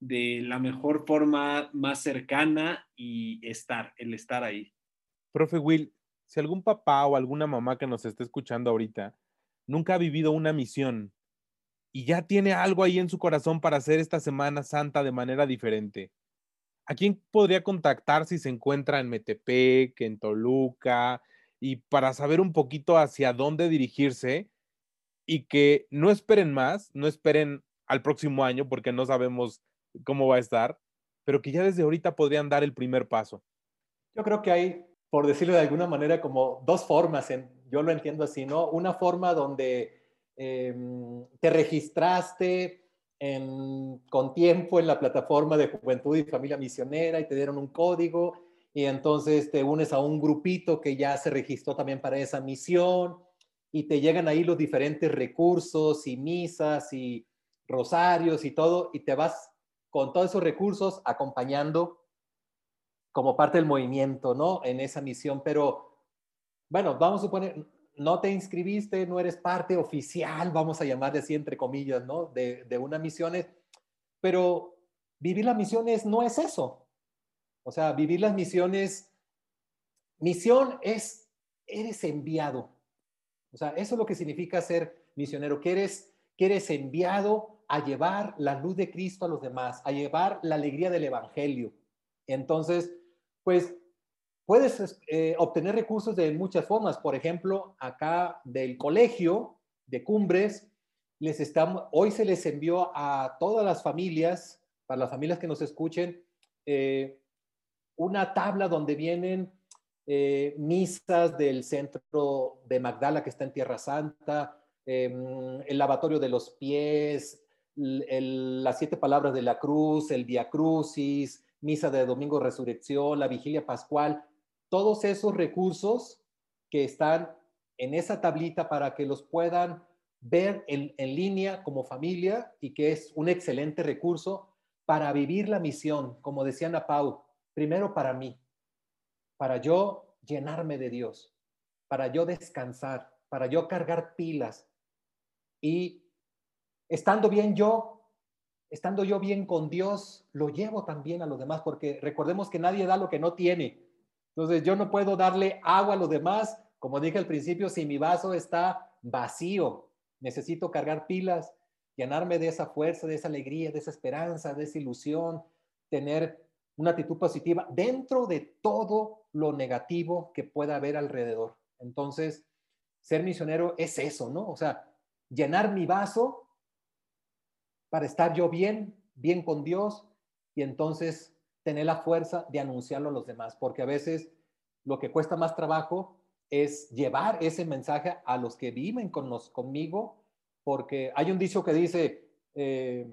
de 0.00 0.42
la 0.42 0.58
mejor 0.58 1.06
forma, 1.06 1.70
más 1.72 2.02
cercana 2.02 2.86
y 2.94 3.40
estar, 3.46 3.94
el 3.96 4.12
estar 4.12 4.44
ahí. 4.44 4.74
Profe 5.32 5.58
Will, 5.58 5.94
si 6.26 6.40
algún 6.40 6.62
papá 6.62 7.06
o 7.06 7.16
alguna 7.16 7.46
mamá 7.46 7.78
que 7.78 7.86
nos 7.86 8.04
esté 8.04 8.22
escuchando 8.22 8.70
ahorita 8.70 9.16
nunca 9.66 9.94
ha 9.94 9.98
vivido 9.98 10.32
una 10.32 10.52
misión 10.52 11.12
y 11.92 12.04
ya 12.04 12.26
tiene 12.26 12.52
algo 12.52 12.84
ahí 12.84 12.98
en 12.98 13.08
su 13.08 13.18
corazón 13.18 13.60
para 13.60 13.78
hacer 13.78 13.98
esta 13.98 14.20
Semana 14.20 14.62
Santa 14.62 15.02
de 15.02 15.12
manera 15.12 15.46
diferente, 15.46 16.12
¿a 16.90 16.94
quién 16.96 17.22
podría 17.30 17.62
contactar 17.62 18.26
si 18.26 18.36
se 18.36 18.48
encuentra 18.48 18.98
en 18.98 19.08
Metepec, 19.08 20.00
en 20.00 20.18
Toluca, 20.18 21.22
y 21.60 21.76
para 21.76 22.12
saber 22.14 22.40
un 22.40 22.52
poquito 22.52 22.98
hacia 22.98 23.32
dónde 23.32 23.68
dirigirse 23.68 24.50
y 25.24 25.44
que 25.44 25.86
no 25.90 26.10
esperen 26.10 26.52
más, 26.52 26.90
no 26.92 27.06
esperen 27.06 27.62
al 27.86 28.02
próximo 28.02 28.44
año 28.44 28.68
porque 28.68 28.90
no 28.90 29.06
sabemos 29.06 29.62
cómo 30.02 30.26
va 30.26 30.36
a 30.36 30.40
estar, 30.40 30.80
pero 31.22 31.40
que 31.40 31.52
ya 31.52 31.62
desde 31.62 31.84
ahorita 31.84 32.16
podrían 32.16 32.48
dar 32.48 32.64
el 32.64 32.74
primer 32.74 33.06
paso? 33.06 33.40
Yo 34.16 34.24
creo 34.24 34.42
que 34.42 34.50
hay, 34.50 34.84
por 35.10 35.28
decirlo 35.28 35.54
de 35.54 35.60
alguna 35.60 35.86
manera, 35.86 36.20
como 36.20 36.64
dos 36.66 36.84
formas, 36.84 37.30
en, 37.30 37.48
yo 37.70 37.84
lo 37.84 37.92
entiendo 37.92 38.24
así, 38.24 38.46
¿no? 38.46 38.68
Una 38.68 38.94
forma 38.94 39.32
donde 39.32 40.08
em, 40.34 41.24
te 41.38 41.50
registraste 41.50 42.79
con 44.08 44.32
tiempo 44.32 44.80
en 44.80 44.86
la 44.86 44.98
plataforma 44.98 45.58
de 45.58 45.68
Juventud 45.68 46.16
y 46.16 46.24
Familia 46.24 46.56
Misionera 46.56 47.20
y 47.20 47.28
te 47.28 47.34
dieron 47.34 47.58
un 47.58 47.66
código 47.66 48.32
y 48.72 48.84
entonces 48.84 49.50
te 49.50 49.62
unes 49.62 49.92
a 49.92 49.98
un 49.98 50.20
grupito 50.20 50.80
que 50.80 50.96
ya 50.96 51.16
se 51.18 51.28
registró 51.28 51.76
también 51.76 52.00
para 52.00 52.18
esa 52.18 52.40
misión 52.40 53.18
y 53.72 53.82
te 53.82 54.00
llegan 54.00 54.26
ahí 54.26 54.42
los 54.42 54.56
diferentes 54.56 55.12
recursos 55.12 56.06
y 56.06 56.16
misas 56.16 56.92
y 56.94 57.26
rosarios 57.68 58.44
y 58.46 58.52
todo 58.52 58.90
y 58.94 59.00
te 59.00 59.14
vas 59.14 59.50
con 59.90 60.14
todos 60.14 60.30
esos 60.30 60.42
recursos 60.42 61.02
acompañando 61.04 62.00
como 63.12 63.36
parte 63.36 63.58
del 63.58 63.66
movimiento, 63.66 64.34
¿no? 64.34 64.62
En 64.64 64.80
esa 64.80 65.02
misión, 65.02 65.42
pero 65.44 65.90
bueno, 66.70 66.96
vamos 66.96 67.20
a 67.20 67.24
suponer, 67.24 67.66
no 68.00 68.18
te 68.18 68.30
inscribiste, 68.30 69.06
no 69.06 69.20
eres 69.20 69.36
parte 69.36 69.76
oficial, 69.76 70.50
vamos 70.52 70.80
a 70.80 70.86
llamarle 70.86 71.18
así 71.18 71.34
entre 71.34 71.58
comillas, 71.58 72.02
¿no? 72.06 72.24
De, 72.24 72.64
de 72.64 72.78
una 72.78 72.98
misión, 72.98 73.34
pero 74.22 74.78
vivir 75.18 75.44
las 75.44 75.54
misiones 75.54 76.06
no 76.06 76.22
es 76.22 76.38
eso. 76.38 76.88
O 77.62 77.70
sea, 77.70 77.92
vivir 77.92 78.20
las 78.20 78.32
misiones, 78.32 79.12
misión 80.18 80.78
es, 80.80 81.30
eres 81.66 82.02
enviado. 82.04 82.74
O 83.52 83.58
sea, 83.58 83.68
eso 83.76 83.96
es 83.96 83.98
lo 83.98 84.06
que 84.06 84.14
significa 84.14 84.62
ser 84.62 85.10
misionero, 85.14 85.60
que 85.60 85.72
eres, 85.72 86.10
que 86.38 86.46
eres 86.46 86.70
enviado 86.70 87.62
a 87.68 87.84
llevar 87.84 88.34
la 88.38 88.58
luz 88.58 88.76
de 88.76 88.90
Cristo 88.90 89.26
a 89.26 89.28
los 89.28 89.42
demás, 89.42 89.82
a 89.84 89.92
llevar 89.92 90.40
la 90.42 90.54
alegría 90.54 90.88
del 90.88 91.04
Evangelio. 91.04 91.74
Entonces, 92.26 92.90
pues 93.42 93.74
puedes 94.50 95.00
eh, 95.06 95.36
obtener 95.38 95.76
recursos 95.76 96.16
de 96.16 96.32
muchas 96.32 96.64
formas. 96.64 96.98
Por 96.98 97.14
ejemplo, 97.14 97.76
acá 97.78 98.40
del 98.42 98.76
colegio 98.76 99.60
de 99.86 100.02
Cumbres, 100.02 100.68
les 101.20 101.38
estamos, 101.38 101.84
hoy 101.92 102.10
se 102.10 102.24
les 102.24 102.44
envió 102.46 102.90
a 102.92 103.36
todas 103.38 103.64
las 103.64 103.80
familias, 103.80 104.60
para 104.86 104.98
las 104.98 105.10
familias 105.10 105.38
que 105.38 105.46
nos 105.46 105.62
escuchen, 105.62 106.24
eh, 106.66 107.20
una 107.94 108.34
tabla 108.34 108.66
donde 108.66 108.96
vienen 108.96 109.52
eh, 110.08 110.56
misas 110.58 111.38
del 111.38 111.62
centro 111.62 112.60
de 112.66 112.80
Magdala 112.80 113.22
que 113.22 113.30
está 113.30 113.44
en 113.44 113.52
Tierra 113.52 113.78
Santa, 113.78 114.60
em, 114.84 115.62
el 115.64 115.78
lavatorio 115.78 116.18
de 116.18 116.28
los 116.28 116.50
pies, 116.50 117.40
las 117.76 118.78
siete 118.80 118.96
palabras 118.96 119.32
de 119.32 119.42
la 119.42 119.60
cruz, 119.60 120.10
el 120.10 120.24
Via 120.24 120.50
Crucis, 120.50 121.44
misa 121.60 121.88
de 121.88 122.04
Domingo 122.04 122.40
Resurrección, 122.40 123.20
la 123.20 123.28
vigilia 123.28 123.64
pascual, 123.64 124.24
todos 124.70 125.04
esos 125.04 125.36
recursos 125.36 126.22
que 126.70 126.84
están 126.84 127.36
en 127.76 127.92
esa 127.92 128.20
tablita 128.20 128.68
para 128.68 128.94
que 128.94 129.04
los 129.04 129.22
puedan 129.22 129.84
ver 130.20 130.64
en, 130.68 130.94
línea 130.96 131.62
como 131.62 131.84
familia 131.84 132.54
y 132.60 132.72
que 132.72 132.92
es 132.92 133.12
un 133.16 133.28
excelente 133.28 133.82
recurso 133.82 134.48
para 134.86 135.12
vivir 135.12 135.48
la 135.48 135.58
misión, 135.58 136.18
como 136.20 136.44
decía 136.44 136.68
Ana 136.68 136.86
Pau, 136.86 137.24
primero 137.52 137.94
para 137.94 138.12
mí, 138.12 138.38
para 139.36 139.56
yo 139.56 140.16
llenarme 140.22 140.78
de 140.78 140.90
Dios, 140.90 141.34
para 141.88 142.12
yo 142.12 142.24
descansar, 142.24 143.12
para 143.28 143.46
yo 143.46 143.66
cargar 143.66 144.14
pilas 144.14 144.68
y 145.60 146.04
estando 146.88 147.28
bien 147.28 147.56
yo, 147.56 148.02
estando 148.68 149.04
yo 149.04 149.18
bien 149.18 149.46
con 149.46 149.68
Dios, 149.68 150.28
lo 150.32 150.48
llevo 150.48 150.84
también 150.84 151.22
a 151.22 151.26
los 151.26 151.38
demás, 151.38 151.62
porque 151.62 151.98
recordemos 152.02 152.50
que 152.50 152.58
nadie 152.58 152.86
da 152.86 152.96
lo 152.96 153.08
que 153.08 153.18
no 153.18 153.34
tiene. 153.34 153.89
Entonces 154.40 154.62
yo 154.62 154.74
no 154.74 154.90
puedo 154.90 155.18
darle 155.18 155.60
agua 155.62 155.92
a 155.92 155.96
los 155.98 156.08
demás, 156.08 156.58
como 156.78 156.98
dije 156.98 157.18
al 157.18 157.26
principio, 157.26 157.68
si 157.68 157.84
mi 157.84 157.98
vaso 157.98 158.32
está 158.32 158.90
vacío, 159.02 159.90
necesito 160.18 160.70
cargar 160.70 161.06
pilas, 161.06 161.52
llenarme 161.94 162.38
de 162.38 162.48
esa 162.48 162.64
fuerza, 162.64 163.06
de 163.06 163.16
esa 163.16 163.28
alegría, 163.28 163.70
de 163.70 163.78
esa 163.78 163.90
esperanza, 163.90 164.54
de 164.54 164.64
esa 164.64 164.78
ilusión, 164.78 165.42
tener 165.90 166.42
una 166.76 166.92
actitud 166.92 167.18
positiva 167.18 167.68
dentro 167.70 168.26
de 168.26 168.56
todo 168.62 169.26
lo 169.32 169.52
negativo 169.52 170.32
que 170.32 170.44
pueda 170.44 170.76
haber 170.76 170.96
alrededor. 170.96 171.58
Entonces, 171.78 172.46
ser 173.02 173.22
misionero 173.22 173.74
es 173.76 173.98
eso, 173.98 174.30
¿no? 174.30 174.48
O 174.48 174.56
sea, 174.56 174.90
llenar 175.28 175.70
mi 175.74 175.84
vaso 175.84 176.48
para 177.90 178.06
estar 178.06 178.32
yo 178.32 178.48
bien, 178.48 178.96
bien 179.16 179.42
con 179.42 179.64
Dios 179.64 180.02
y 180.54 180.62
entonces 180.62 181.36
tener 181.70 181.86
la 181.86 181.98
fuerza 181.98 182.46
de 182.48 182.58
anunciarlo 182.58 183.10
a 183.10 183.12
los 183.12 183.26
demás, 183.26 183.54
porque 183.54 183.80
a 183.80 183.84
veces 183.84 184.28
lo 184.84 184.98
que 184.98 185.12
cuesta 185.12 185.36
más 185.36 185.54
trabajo 185.54 186.16
es 186.50 186.90
llevar 186.90 187.38
ese 187.40 187.64
mensaje 187.64 188.16
a 188.24 188.36
los 188.38 188.56
que 188.56 188.72
viven 188.72 189.08
con 189.08 189.30
los, 189.30 189.50
conmigo, 189.50 190.20
porque 190.64 191.12
hay 191.14 191.30
un 191.30 191.38
dicho 191.38 191.62
que 191.62 191.72
dice, 191.72 192.28
eh, 192.56 193.06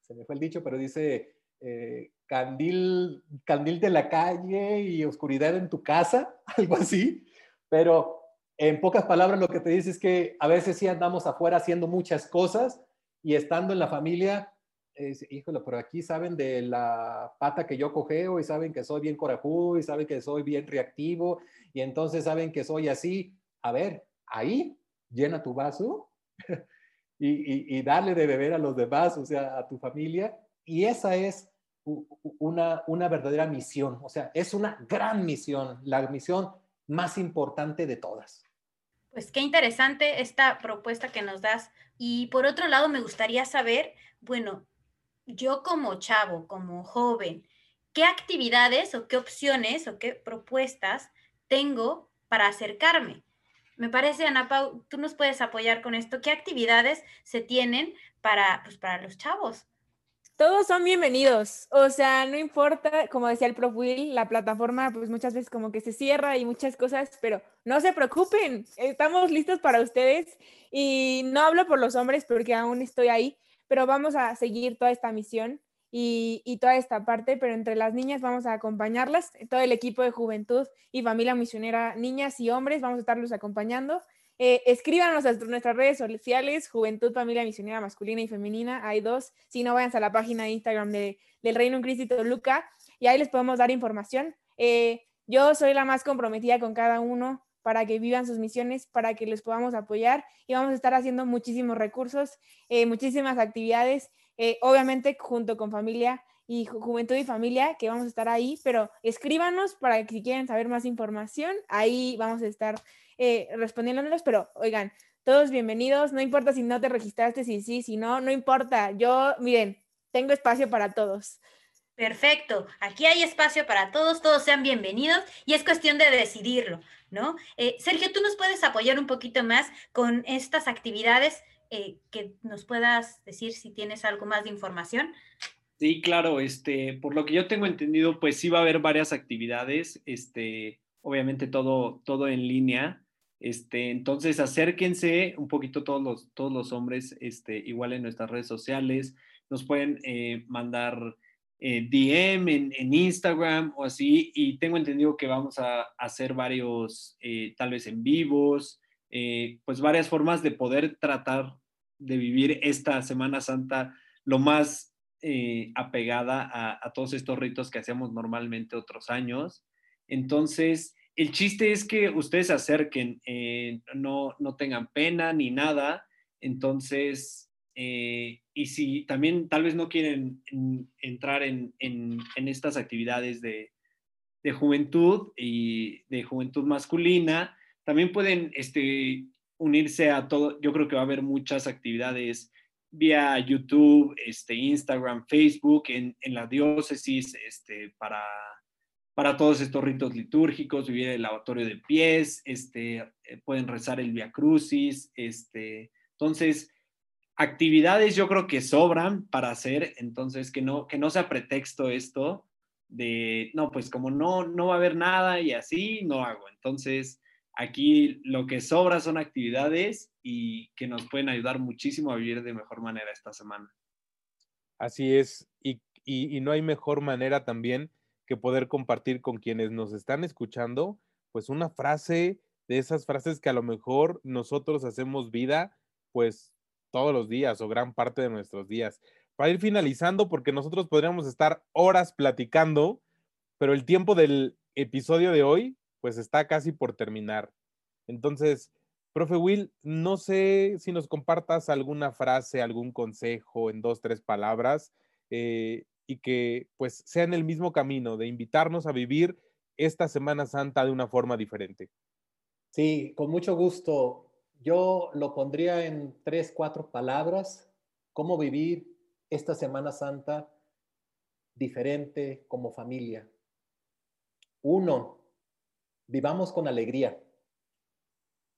se 0.00 0.12
me 0.12 0.24
fue 0.24 0.34
el 0.34 0.40
dicho, 0.40 0.60
pero 0.64 0.76
dice, 0.76 1.36
eh, 1.60 2.10
candil, 2.26 3.22
candil 3.44 3.78
de 3.78 3.90
la 3.90 4.08
calle 4.08 4.80
y 4.80 5.04
oscuridad 5.04 5.54
en 5.54 5.70
tu 5.70 5.80
casa, 5.84 6.34
algo 6.56 6.74
así, 6.74 7.24
pero 7.68 8.22
en 8.58 8.80
pocas 8.80 9.04
palabras 9.04 9.38
lo 9.38 9.46
que 9.46 9.60
te 9.60 9.70
dice 9.70 9.90
es 9.90 10.00
que 10.00 10.36
a 10.40 10.48
veces 10.48 10.76
sí 10.76 10.88
andamos 10.88 11.28
afuera 11.28 11.58
haciendo 11.58 11.86
muchas 11.86 12.26
cosas 12.26 12.80
y 13.22 13.36
estando 13.36 13.72
en 13.72 13.78
la 13.78 13.86
familia, 13.86 14.52
es, 14.94 15.26
híjole, 15.30 15.60
pero 15.60 15.78
aquí 15.78 16.02
saben 16.02 16.36
de 16.36 16.62
la 16.62 17.32
pata 17.38 17.66
que 17.66 17.76
yo 17.76 17.92
cogeo 17.92 18.38
y 18.38 18.44
saben 18.44 18.72
que 18.72 18.84
soy 18.84 19.00
bien 19.00 19.16
corajudo 19.16 19.78
y 19.78 19.82
saben 19.82 20.06
que 20.06 20.20
soy 20.20 20.42
bien 20.42 20.66
reactivo 20.66 21.40
y 21.72 21.80
entonces 21.80 22.24
saben 22.24 22.52
que 22.52 22.64
soy 22.64 22.88
así. 22.88 23.36
A 23.62 23.72
ver, 23.72 24.04
ahí 24.26 24.78
llena 25.10 25.42
tu 25.42 25.54
vaso 25.54 26.10
y, 27.18 27.76
y, 27.78 27.82
darle 27.82 28.14
de 28.14 28.26
beber 28.26 28.54
a 28.54 28.58
los 28.58 28.76
demás, 28.76 29.16
o 29.16 29.24
sea, 29.24 29.58
a 29.58 29.68
tu 29.68 29.78
familia. 29.78 30.36
Y 30.64 30.84
esa 30.84 31.14
es 31.16 31.48
una, 31.84 32.82
una 32.86 33.08
verdadera 33.08 33.46
misión, 33.46 33.98
o 34.02 34.08
sea, 34.08 34.30
es 34.34 34.54
una 34.54 34.78
gran 34.88 35.24
misión, 35.24 35.80
la 35.84 36.06
misión 36.08 36.50
más 36.86 37.18
importante 37.18 37.86
de 37.86 37.96
todas. 37.96 38.44
Pues 39.10 39.30
qué 39.30 39.40
interesante 39.40 40.20
esta 40.20 40.58
propuesta 40.58 41.08
que 41.08 41.22
nos 41.22 41.40
das. 41.40 41.70
Y 41.98 42.26
por 42.28 42.46
otro 42.46 42.66
lado, 42.66 42.88
me 42.88 43.00
gustaría 43.00 43.44
saber, 43.44 43.94
bueno, 44.20 44.66
yo 45.26 45.62
como 45.62 45.98
chavo, 45.98 46.46
como 46.46 46.84
joven, 46.84 47.46
¿qué 47.92 48.04
actividades 48.04 48.94
o 48.94 49.08
qué 49.08 49.16
opciones 49.16 49.88
o 49.88 49.98
qué 49.98 50.14
propuestas 50.14 51.10
tengo 51.48 52.10
para 52.28 52.48
acercarme? 52.48 53.24
Me 53.76 53.88
parece, 53.88 54.26
Ana 54.26 54.48
Pau, 54.48 54.84
tú 54.88 54.98
nos 54.98 55.14
puedes 55.14 55.40
apoyar 55.40 55.82
con 55.82 55.94
esto. 55.94 56.20
¿Qué 56.20 56.30
actividades 56.30 57.02
se 57.24 57.40
tienen 57.40 57.94
para, 58.20 58.62
pues, 58.64 58.76
para 58.76 59.02
los 59.02 59.18
chavos? 59.18 59.66
Todos 60.36 60.66
son 60.66 60.82
bienvenidos, 60.82 61.68
o 61.70 61.90
sea, 61.90 62.26
no 62.26 62.36
importa, 62.36 63.06
como 63.06 63.28
decía 63.28 63.46
el 63.46 63.54
Prof. 63.54 63.72
Will, 63.72 64.16
la 64.16 64.28
plataforma 64.28 64.90
pues 64.90 65.08
muchas 65.08 65.32
veces 65.32 65.48
como 65.48 65.70
que 65.70 65.80
se 65.80 65.92
cierra 65.92 66.36
y 66.36 66.44
muchas 66.44 66.76
cosas, 66.76 67.16
pero 67.22 67.40
no 67.64 67.80
se 67.80 67.92
preocupen, 67.92 68.66
estamos 68.76 69.30
listos 69.30 69.60
para 69.60 69.80
ustedes 69.80 70.36
y 70.72 71.22
no 71.26 71.40
hablo 71.40 71.68
por 71.68 71.78
los 71.78 71.94
hombres 71.94 72.24
porque 72.24 72.52
aún 72.52 72.82
estoy 72.82 73.08
ahí, 73.08 73.38
pero 73.74 73.88
vamos 73.88 74.14
a 74.14 74.36
seguir 74.36 74.78
toda 74.78 74.92
esta 74.92 75.10
misión 75.10 75.60
y, 75.90 76.58
toda 76.60 76.76
esta 76.76 77.04
parte, 77.04 77.36
pero 77.36 77.54
entre 77.54 77.74
las 77.74 77.92
niñas 77.92 78.20
vamos 78.20 78.46
a 78.46 78.52
acompañarlas, 78.52 79.32
todo 79.50 79.58
el 79.58 79.72
equipo 79.72 80.02
de 80.02 80.12
juventud 80.12 80.68
y 80.92 81.02
familia 81.02 81.34
misionera, 81.34 81.96
niñas 81.96 82.38
y 82.38 82.50
hombres, 82.50 82.80
vamos 82.80 82.98
a 82.98 83.00
estarlos 83.00 83.32
acompañando 83.32 84.00
eh, 84.38 84.62
escríbanos 84.66 85.26
a 85.26 85.32
nuestras 85.32 85.74
redes 85.74 85.98
sociales, 85.98 86.68
Juventud 86.68 87.12
Familia 87.12 87.42
Misionera 87.42 87.80
Masculina 87.80 88.20
y 88.20 88.28
Femenina, 88.28 88.86
hay 88.86 89.00
dos. 89.00 89.32
Si 89.48 89.64
no, 89.64 89.74
vayan 89.74 89.90
a 89.92 90.00
la 90.00 90.12
página 90.12 90.44
de 90.44 90.50
Instagram 90.50 90.92
de, 90.92 91.18
del 91.42 91.56
Reino 91.56 91.76
en 91.76 91.82
Cristo 91.82 92.22
Luca 92.22 92.70
y 93.00 93.08
ahí 93.08 93.18
les 93.18 93.28
podemos 93.28 93.58
dar 93.58 93.72
información. 93.72 94.36
Eh, 94.56 95.02
yo 95.26 95.56
soy 95.56 95.74
la 95.74 95.84
más 95.84 96.04
comprometida 96.04 96.60
con 96.60 96.74
cada 96.74 97.00
uno 97.00 97.44
para 97.64 97.86
que 97.86 97.98
vivan 97.98 98.26
sus 98.26 98.38
misiones, 98.38 98.86
para 98.86 99.14
que 99.14 99.24
les 99.24 99.40
podamos 99.40 99.72
apoyar 99.72 100.26
y 100.46 100.52
vamos 100.52 100.72
a 100.72 100.74
estar 100.74 100.92
haciendo 100.92 101.24
muchísimos 101.24 101.78
recursos, 101.78 102.38
eh, 102.68 102.84
muchísimas 102.84 103.38
actividades, 103.38 104.10
eh, 104.36 104.58
obviamente 104.60 105.16
junto 105.18 105.56
con 105.56 105.70
familia 105.70 106.22
y 106.46 106.66
Juventud 106.66 107.14
y 107.14 107.24
Familia, 107.24 107.76
que 107.78 107.88
vamos 107.88 108.04
a 108.04 108.08
estar 108.08 108.28
ahí, 108.28 108.60
pero 108.62 108.90
escríbanos 109.02 109.76
para 109.76 110.04
que 110.04 110.16
si 110.16 110.22
quieren 110.22 110.46
saber 110.46 110.68
más 110.68 110.84
información, 110.84 111.56
ahí 111.68 112.16
vamos 112.18 112.42
a 112.42 112.46
estar 112.46 112.74
eh, 113.16 113.48
respondiéndonos, 113.56 114.22
pero 114.22 114.50
oigan, 114.56 114.92
todos 115.22 115.50
bienvenidos, 115.50 116.12
no 116.12 116.20
importa 116.20 116.52
si 116.52 116.62
no 116.62 116.82
te 116.82 116.90
registraste, 116.90 117.44
si 117.44 117.62
sí, 117.62 117.82
si 117.82 117.96
no, 117.96 118.20
no 118.20 118.30
importa, 118.30 118.90
yo, 118.90 119.34
miren, 119.38 119.82
tengo 120.10 120.34
espacio 120.34 120.68
para 120.68 120.92
todos. 120.92 121.40
Perfecto, 121.94 122.66
aquí 122.80 123.06
hay 123.06 123.22
espacio 123.22 123.66
para 123.66 123.92
todos, 123.92 124.20
todos 124.20 124.42
sean 124.42 124.64
bienvenidos 124.64 125.22
y 125.46 125.54
es 125.54 125.62
cuestión 125.62 125.96
de 125.96 126.10
decidirlo, 126.10 126.80
¿no? 127.14 127.36
Eh, 127.56 127.76
Sergio, 127.78 128.12
¿tú 128.12 128.20
nos 128.20 128.36
puedes 128.36 128.62
apoyar 128.62 128.98
un 128.98 129.06
poquito 129.06 129.42
más 129.42 129.70
con 129.92 130.22
estas 130.26 130.68
actividades 130.68 131.42
eh, 131.70 131.96
que 132.10 132.34
nos 132.42 132.66
puedas 132.66 133.24
decir 133.24 133.52
si 133.52 133.70
tienes 133.70 134.04
algo 134.04 134.26
más 134.26 134.44
de 134.44 134.50
información? 134.50 135.14
Sí, 135.78 136.00
claro, 136.02 136.40
este, 136.40 136.94
por 136.94 137.14
lo 137.14 137.24
que 137.24 137.34
yo 137.34 137.46
tengo 137.46 137.66
entendido, 137.66 138.20
pues 138.20 138.36
sí 138.36 138.48
va 138.48 138.58
a 138.58 138.62
haber 138.62 138.78
varias 138.78 139.12
actividades, 139.12 140.02
este, 140.06 140.80
obviamente 141.02 141.46
todo, 141.46 142.02
todo 142.04 142.28
en 142.28 142.46
línea. 142.46 143.02
Este, 143.40 143.90
entonces 143.90 144.40
acérquense 144.40 145.34
un 145.36 145.48
poquito 145.48 145.84
todos 145.84 146.02
los, 146.02 146.32
todos 146.32 146.52
los 146.52 146.72
hombres, 146.72 147.16
este, 147.20 147.58
igual 147.58 147.92
en 147.92 148.02
nuestras 148.02 148.30
redes 148.30 148.46
sociales, 148.46 149.14
nos 149.50 149.64
pueden 149.64 149.98
eh, 150.04 150.44
mandar 150.48 151.16
eh, 151.58 151.88
DM 151.90 152.48
en, 152.48 152.94
Instagram 152.94 153.72
o 153.76 153.84
así, 153.84 154.32
y 154.34 154.58
tengo 154.58 154.76
entendido 154.76 155.16
que 155.16 155.26
vamos 155.26 155.58
a, 155.58 155.82
hacer 155.98 156.34
varios, 156.34 157.16
eh, 157.20 157.54
tal 157.56 157.70
vez 157.70 157.86
en 157.86 158.02
vivos, 158.02 158.80
pues 159.64 159.80
varias 159.80 160.08
formas 160.08 160.42
de 160.42 160.50
poder 160.50 160.96
tratar 161.00 161.54
de 161.98 162.16
vivir 162.16 162.58
esta 162.62 163.00
Semana 163.02 163.40
Santa 163.40 163.94
lo 164.24 164.38
más 164.38 164.94
eh, 165.22 165.72
apegada 165.74 166.50
a, 166.52 166.92
todos 166.92 167.14
estos 167.14 167.38
ritos 167.38 167.70
que 167.70 167.78
hacíamos 167.78 168.12
normalmente 168.12 168.76
otros 168.76 169.08
años. 169.08 169.64
Entonces, 170.06 170.94
el 171.16 171.32
chiste 171.32 171.72
es 171.72 171.86
que 171.86 172.10
ustedes 172.10 172.48
se 172.48 172.52
acerquen, 172.52 173.22
eh, 173.24 173.80
no, 173.94 174.34
no 174.38 174.56
tengan 174.56 174.88
pena 174.92 175.32
ni 175.32 175.50
nada. 175.50 176.06
Entonces, 176.42 177.50
eh, 177.74 178.42
y 178.54 178.66
si 178.66 179.02
también 179.02 179.48
tal 179.48 179.64
vez 179.64 179.74
no 179.74 179.88
quieren 179.88 180.42
entrar 180.98 181.42
en, 181.42 181.74
estas 182.36 182.76
actividades 182.76 183.40
de, 183.40 183.72
de, 184.42 184.52
juventud 184.52 185.32
y 185.36 186.04
de 186.08 186.22
juventud 186.22 186.64
masculina, 186.64 187.58
también 187.84 188.12
pueden 188.12 188.52
este, 188.54 189.26
unirse 189.58 190.10
a 190.10 190.28
todo. 190.28 190.60
Yo 190.60 190.72
creo 190.72 190.88
que 190.88 190.94
va 190.94 191.02
a 191.02 191.04
haber 191.04 191.22
muchas 191.22 191.66
actividades 191.66 192.52
vía 192.92 193.38
YouTube, 193.40 194.14
este, 194.24 194.54
Instagram, 194.54 195.26
Facebook, 195.26 195.84
en, 195.88 196.16
la 196.26 196.46
diócesis, 196.46 197.34
este, 197.34 197.92
para, 197.98 198.22
para 199.14 199.36
todos 199.36 199.60
estos 199.60 199.82
ritos 199.82 200.14
litúrgicos, 200.14 200.88
vivir 200.88 201.08
el 201.08 201.22
lavatorio 201.22 201.66
de 201.66 201.76
pies, 201.78 202.40
este, 202.44 202.98
eh, 202.98 203.40
pueden 203.44 203.66
rezar 203.66 203.98
el 203.98 204.12
Via 204.12 204.30
Crucis, 204.30 205.10
este, 205.16 205.90
entonces, 206.12 206.70
actividades 207.36 208.16
yo 208.16 208.28
creo 208.28 208.46
que 208.46 208.60
sobran 208.60 209.26
para 209.28 209.50
hacer, 209.50 209.94
entonces 209.96 210.52
que 210.52 210.62
no, 210.62 210.86
que 210.86 210.98
no 210.98 211.10
sea 211.10 211.28
pretexto 211.28 211.88
esto 211.88 212.46
de, 212.88 213.50
no, 213.54 213.70
pues 213.70 213.90
como 213.90 214.10
no, 214.10 214.46
no 214.46 214.68
va 214.68 214.74
a 214.74 214.76
haber 214.78 214.96
nada 214.96 215.40
y 215.40 215.52
así, 215.52 216.02
no 216.04 216.24
hago. 216.24 216.48
Entonces, 216.48 217.20
Aquí 217.56 218.20
lo 218.24 218.46
que 218.46 218.60
sobra 218.60 218.98
son 218.98 219.16
actividades 219.16 220.12
y 220.22 220.70
que 220.74 220.88
nos 220.88 221.08
pueden 221.08 221.28
ayudar 221.28 221.60
muchísimo 221.60 222.10
a 222.10 222.16
vivir 222.16 222.42
de 222.42 222.52
mejor 222.52 222.80
manera 222.80 223.12
esta 223.12 223.32
semana. 223.32 223.72
Así 224.78 225.16
es, 225.16 225.48
y, 225.62 225.80
no 226.40 226.50
hay 226.50 226.62
mejor 226.62 227.00
manera 227.00 227.44
también 227.44 227.90
que 228.26 228.36
poder 228.36 228.66
compartir 228.66 229.20
con 229.20 229.36
quienes 229.36 229.70
nos 229.70 229.92
están 229.92 230.24
escuchando, 230.24 230.98
pues 231.30 231.48
una 231.48 231.70
frase 231.70 232.40
de 232.66 232.78
esas 232.78 233.06
frases 233.06 233.40
que 233.40 233.50
a 233.50 233.54
lo 233.54 233.62
mejor 233.62 234.20
nosotros 234.24 234.84
hacemos 234.84 235.30
vida, 235.30 235.78
pues 236.12 236.52
todos 236.94 237.12
los 237.12 237.28
días 237.28 237.60
o 237.60 237.66
gran 237.66 237.92
parte 237.92 238.22
de 238.22 238.30
nuestros 238.30 238.68
días. 238.68 239.00
Para 239.34 239.50
ir 239.50 239.58
finalizando, 239.58 240.28
porque 240.28 240.52
nosotros 240.52 240.86
podríamos 240.86 241.26
estar 241.26 241.64
horas 241.72 242.12
platicando, 242.12 243.02
pero 243.58 243.72
el 243.72 243.84
tiempo 243.84 244.14
del 244.14 244.56
episodio 244.76 245.32
de 245.32 245.42
hoy 245.42 245.76
pues 246.00 246.18
está 246.18 246.46
casi 246.46 246.70
por 246.70 246.94
terminar. 246.94 247.52
Entonces, 248.06 248.70
profe 249.12 249.34
Will, 249.34 249.72
no 249.82 250.16
sé 250.18 250.76
si 250.78 250.92
nos 250.92 251.08
compartas 251.08 251.68
alguna 251.68 252.12
frase, 252.12 252.62
algún 252.62 252.92
consejo 252.92 253.70
en 253.70 253.82
dos, 253.82 254.00
tres 254.00 254.22
palabras 254.22 254.92
eh, 255.30 255.86
y 256.06 256.18
que 256.18 256.68
pues 256.76 257.02
sea 257.06 257.24
en 257.24 257.34
el 257.34 257.42
mismo 257.42 257.72
camino 257.72 258.16
de 258.16 258.28
invitarnos 258.28 258.86
a 258.86 258.92
vivir 258.92 259.36
esta 259.76 260.06
Semana 260.06 260.46
Santa 260.46 260.84
de 260.84 260.92
una 260.92 261.08
forma 261.08 261.36
diferente. 261.36 261.90
Sí, 262.70 263.14
con 263.16 263.30
mucho 263.30 263.56
gusto. 263.56 264.30
Yo 264.64 265.10
lo 265.12 265.34
pondría 265.34 265.84
en 265.84 266.16
tres, 266.24 266.50
cuatro 266.50 266.90
palabras. 266.90 267.70
¿Cómo 268.14 268.38
vivir 268.38 268.96
esta 269.28 269.54
Semana 269.54 269.92
Santa 269.92 270.50
diferente 271.54 272.46
como 272.48 272.72
familia? 272.72 273.28
Uno, 274.62 275.18
vivamos 276.06 276.50
con 276.50 276.66
alegría. 276.66 277.22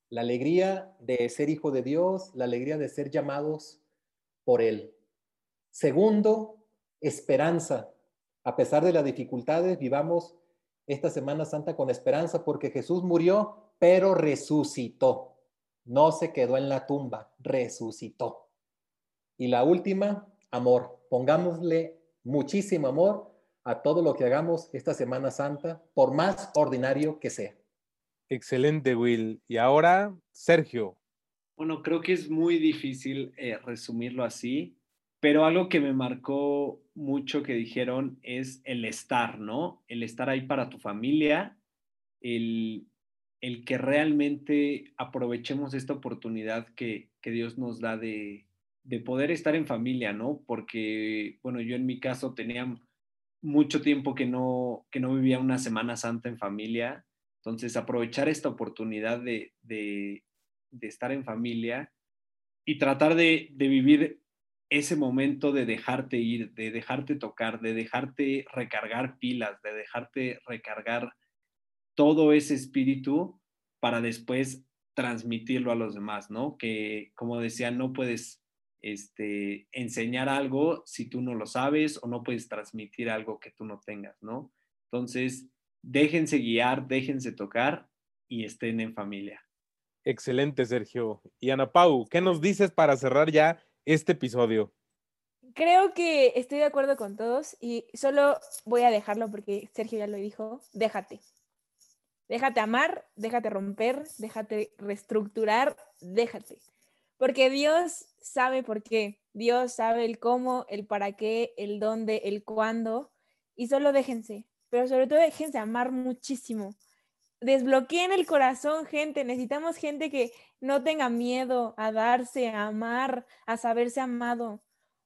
La 0.09 0.21
alegría 0.21 0.97
de 1.01 1.29
ser 1.29 1.49
hijo 1.51 1.73
de 1.73 1.83
Dios, 1.83 2.31
la 2.37 2.45
alegría 2.45 2.79
de 2.79 2.89
ser 2.89 3.11
llamados 3.11 3.83
por 4.45 4.63
Él. 4.63 4.95
Segundo, 5.73 6.69
esperanza. 7.01 7.93
A 8.45 8.55
pesar 8.55 8.85
de 8.85 8.93
las 8.93 9.05
dificultades, 9.05 9.77
vivamos 9.77 10.37
esta 10.87 11.11
Semana 11.11 11.45
Santa 11.45 11.75
con 11.75 11.91
esperanza 11.91 12.45
porque 12.45 12.71
Jesús 12.71 13.03
murió, 13.03 13.73
pero 13.81 14.15
resucitó. 14.15 15.36
No 15.87 16.13
se 16.13 16.33
quedó 16.33 16.57
en 16.57 16.69
la 16.69 16.87
tumba, 16.87 17.33
resucitó. 17.39 18.51
Y 19.39 19.49
la 19.49 19.65
última, 19.65 20.27
amor. 20.51 21.01
Pongámosle 21.09 21.99
muchísimo 22.25 22.89
amor 22.89 23.33
a 23.65 23.83
todo 23.83 24.03
lo 24.03 24.15
que 24.15 24.25
hagamos 24.25 24.73
esta 24.75 24.95
Semana 24.95 25.31
Santa, 25.31 25.83
por 25.95 26.13
más 26.13 26.51
ordinario 26.55 27.19
que 27.19 27.31
sea. 27.31 27.57
Excelente, 28.29 28.95
Will. 28.95 29.41
Y 29.49 29.57
ahora, 29.57 30.15
Sergio. 30.33 30.97
Bueno, 31.57 31.83
creo 31.83 32.01
que 32.01 32.13
es 32.13 32.29
muy 32.29 32.59
difícil 32.59 33.33
eh, 33.37 33.59
resumirlo 33.65 34.25
así, 34.25 34.77
pero 35.21 35.45
algo 35.45 35.69
que 35.69 35.81
me 35.81 35.93
marcó 35.93 36.81
mucho 36.95 37.43
que 37.43 37.55
dijeron 37.55 38.19
es 38.23 38.61
el 38.65 38.85
estar, 38.85 39.39
¿no? 39.39 39.83
El 39.89 40.03
estar 40.03 40.29
ahí 40.29 40.43
para 40.43 40.69
tu 40.69 40.79
familia, 40.79 41.57
el, 42.21 42.87
el 43.41 43.65
que 43.65 43.79
realmente 43.79 44.93
aprovechemos 44.97 45.75
esta 45.75 45.93
oportunidad 45.93 46.67
que, 46.75 47.11
que 47.21 47.31
Dios 47.31 47.59
nos 47.59 47.81
da 47.81 47.97
de, 47.97 48.47
de 48.87 49.01
poder 49.01 49.31
estar 49.31 49.55
en 49.55 49.67
familia, 49.67 50.13
¿no? 50.13 50.43
Porque, 50.47 51.39
bueno, 51.43 51.61
yo 51.61 51.77
en 51.77 51.87
mi 51.87 51.99
caso 52.01 52.35
tenía 52.35 52.77
mucho 53.43 53.83
tiempo 53.83 54.15
que 54.15 54.27
no, 54.27 54.87
que 54.91 55.01
no 55.01 55.15
vivía 55.15 55.39
una 55.39 55.59
Semana 55.59 55.97
Santa 55.97 56.29
en 56.29 56.39
familia. 56.39 57.05
Entonces, 57.41 57.77
aprovechar 57.77 58.29
esta 58.29 58.49
oportunidad 58.49 59.21
de, 59.21 59.53
de, 59.63 60.23
estar 60.81 61.13
en 61.13 61.25
familia 61.25 61.93
y 62.65 62.79
tratar 62.79 63.15
de, 63.15 63.51
de, 63.53 63.69
vivir 63.69 64.21
ese 64.71 64.97
momento 64.97 65.53
de 65.53 65.67
dejarte 65.67 66.19
ir, 66.19 66.53
de 66.55 66.71
dejarte 66.71 67.15
tocar, 67.17 67.61
de 67.61 67.75
dejarte 67.75 68.47
recargar 68.53 69.19
pilas, 69.19 69.61
de 69.63 69.75
dejarte 69.75 70.41
recargar 70.47 71.13
todo 71.97 72.33
ese 72.33 72.55
espíritu 72.55 73.41
para 73.81 74.01
después 74.01 74.65
transmitirlo 74.95 75.73
a 75.73 75.75
los 75.77 75.95
demás, 75.95 76.31
¿no? 76.31 76.57
Que, 76.57 77.13
como 77.17 77.41
decía, 77.41 77.71
no 77.71 77.93
puedes 77.93 78.43
este, 78.81 79.69
enseñar 79.73 80.29
algo 80.29 80.83
si 80.87 81.09
tú 81.09 81.21
no 81.21 81.35
lo 81.35 81.47
sabes 81.47 81.99
o 82.03 82.07
no 82.07 82.23
puedes 82.23 82.49
transmitir 82.49 83.11
algo 83.11 83.41
que 83.41 83.51
tú 83.51 83.65
no 83.65 83.81
tengas, 83.85 84.17
¿no? 84.23 84.53
Entonces, 84.91 85.49
déjense 85.83 86.39
guiar, 86.39 86.87
déjense 86.87 87.33
tocar 87.33 87.89
y 88.29 88.45
estén 88.45 88.81
en 88.81 88.95
familia. 88.95 89.43
Excelente, 90.05 90.65
Sergio. 90.65 91.21
Y 91.41 91.51
Ana 91.51 91.73
Pau, 91.73 92.07
¿qué 92.09 92.21
nos 92.21 92.41
dices 92.41 92.71
para 92.71 92.97
cerrar 92.97 93.31
ya 93.31 93.61
este 93.85 94.13
episodio? 94.13 94.73
Creo 95.55 95.95
que 95.95 96.33
estoy 96.37 96.59
de 96.59 96.65
acuerdo 96.65 96.97
con 96.97 97.17
todos 97.17 97.57
y 97.61 97.87
solo 97.93 98.39
voy 98.65 98.83
a 98.83 98.91
dejarlo 98.91 99.31
porque 99.31 99.69
Sergio 99.75 99.99
ya 99.99 100.07
lo 100.07 100.17
dijo, 100.17 100.61
déjate. 100.73 101.21
Déjate 102.29 102.61
amar, 102.61 103.07
déjate 103.15 103.51
romper, 103.51 104.05
déjate 104.19 104.73
reestructurar, 104.79 105.77
déjate. 106.01 106.59
Porque 107.19 107.51
Dios 107.51 108.07
sabe 108.21 108.63
por 108.63 108.83
qué. 108.83 109.21
Dios 109.33 109.73
sabe 109.73 110.05
el 110.05 110.19
cómo, 110.19 110.67
el 110.69 110.87
para 110.87 111.13
qué, 111.13 111.55
el 111.57 111.79
dónde, 111.79 112.23
el 112.25 112.43
cuándo. 112.43 113.13
Y 113.55 113.69
solo 113.69 113.93
déjense. 113.93 114.47
Pero 114.71 114.89
sobre 114.89 115.07
todo 115.07 115.21
déjense 115.21 115.59
amar 115.59 115.93
muchísimo. 115.93 116.75
desbloqueen 117.41 118.13
el 118.13 118.27
corazón, 118.27 118.87
gente. 118.87 119.25
Necesitamos 119.25 119.77
gente 119.77 120.11
que 120.11 120.33
no 120.61 120.83
tenga 120.83 121.09
miedo 121.09 121.75
a 121.77 121.93
darse, 121.93 122.49
a 122.49 122.67
amar, 122.67 123.27
a 123.47 123.57
saberse 123.57 124.01
amado, 124.01 124.63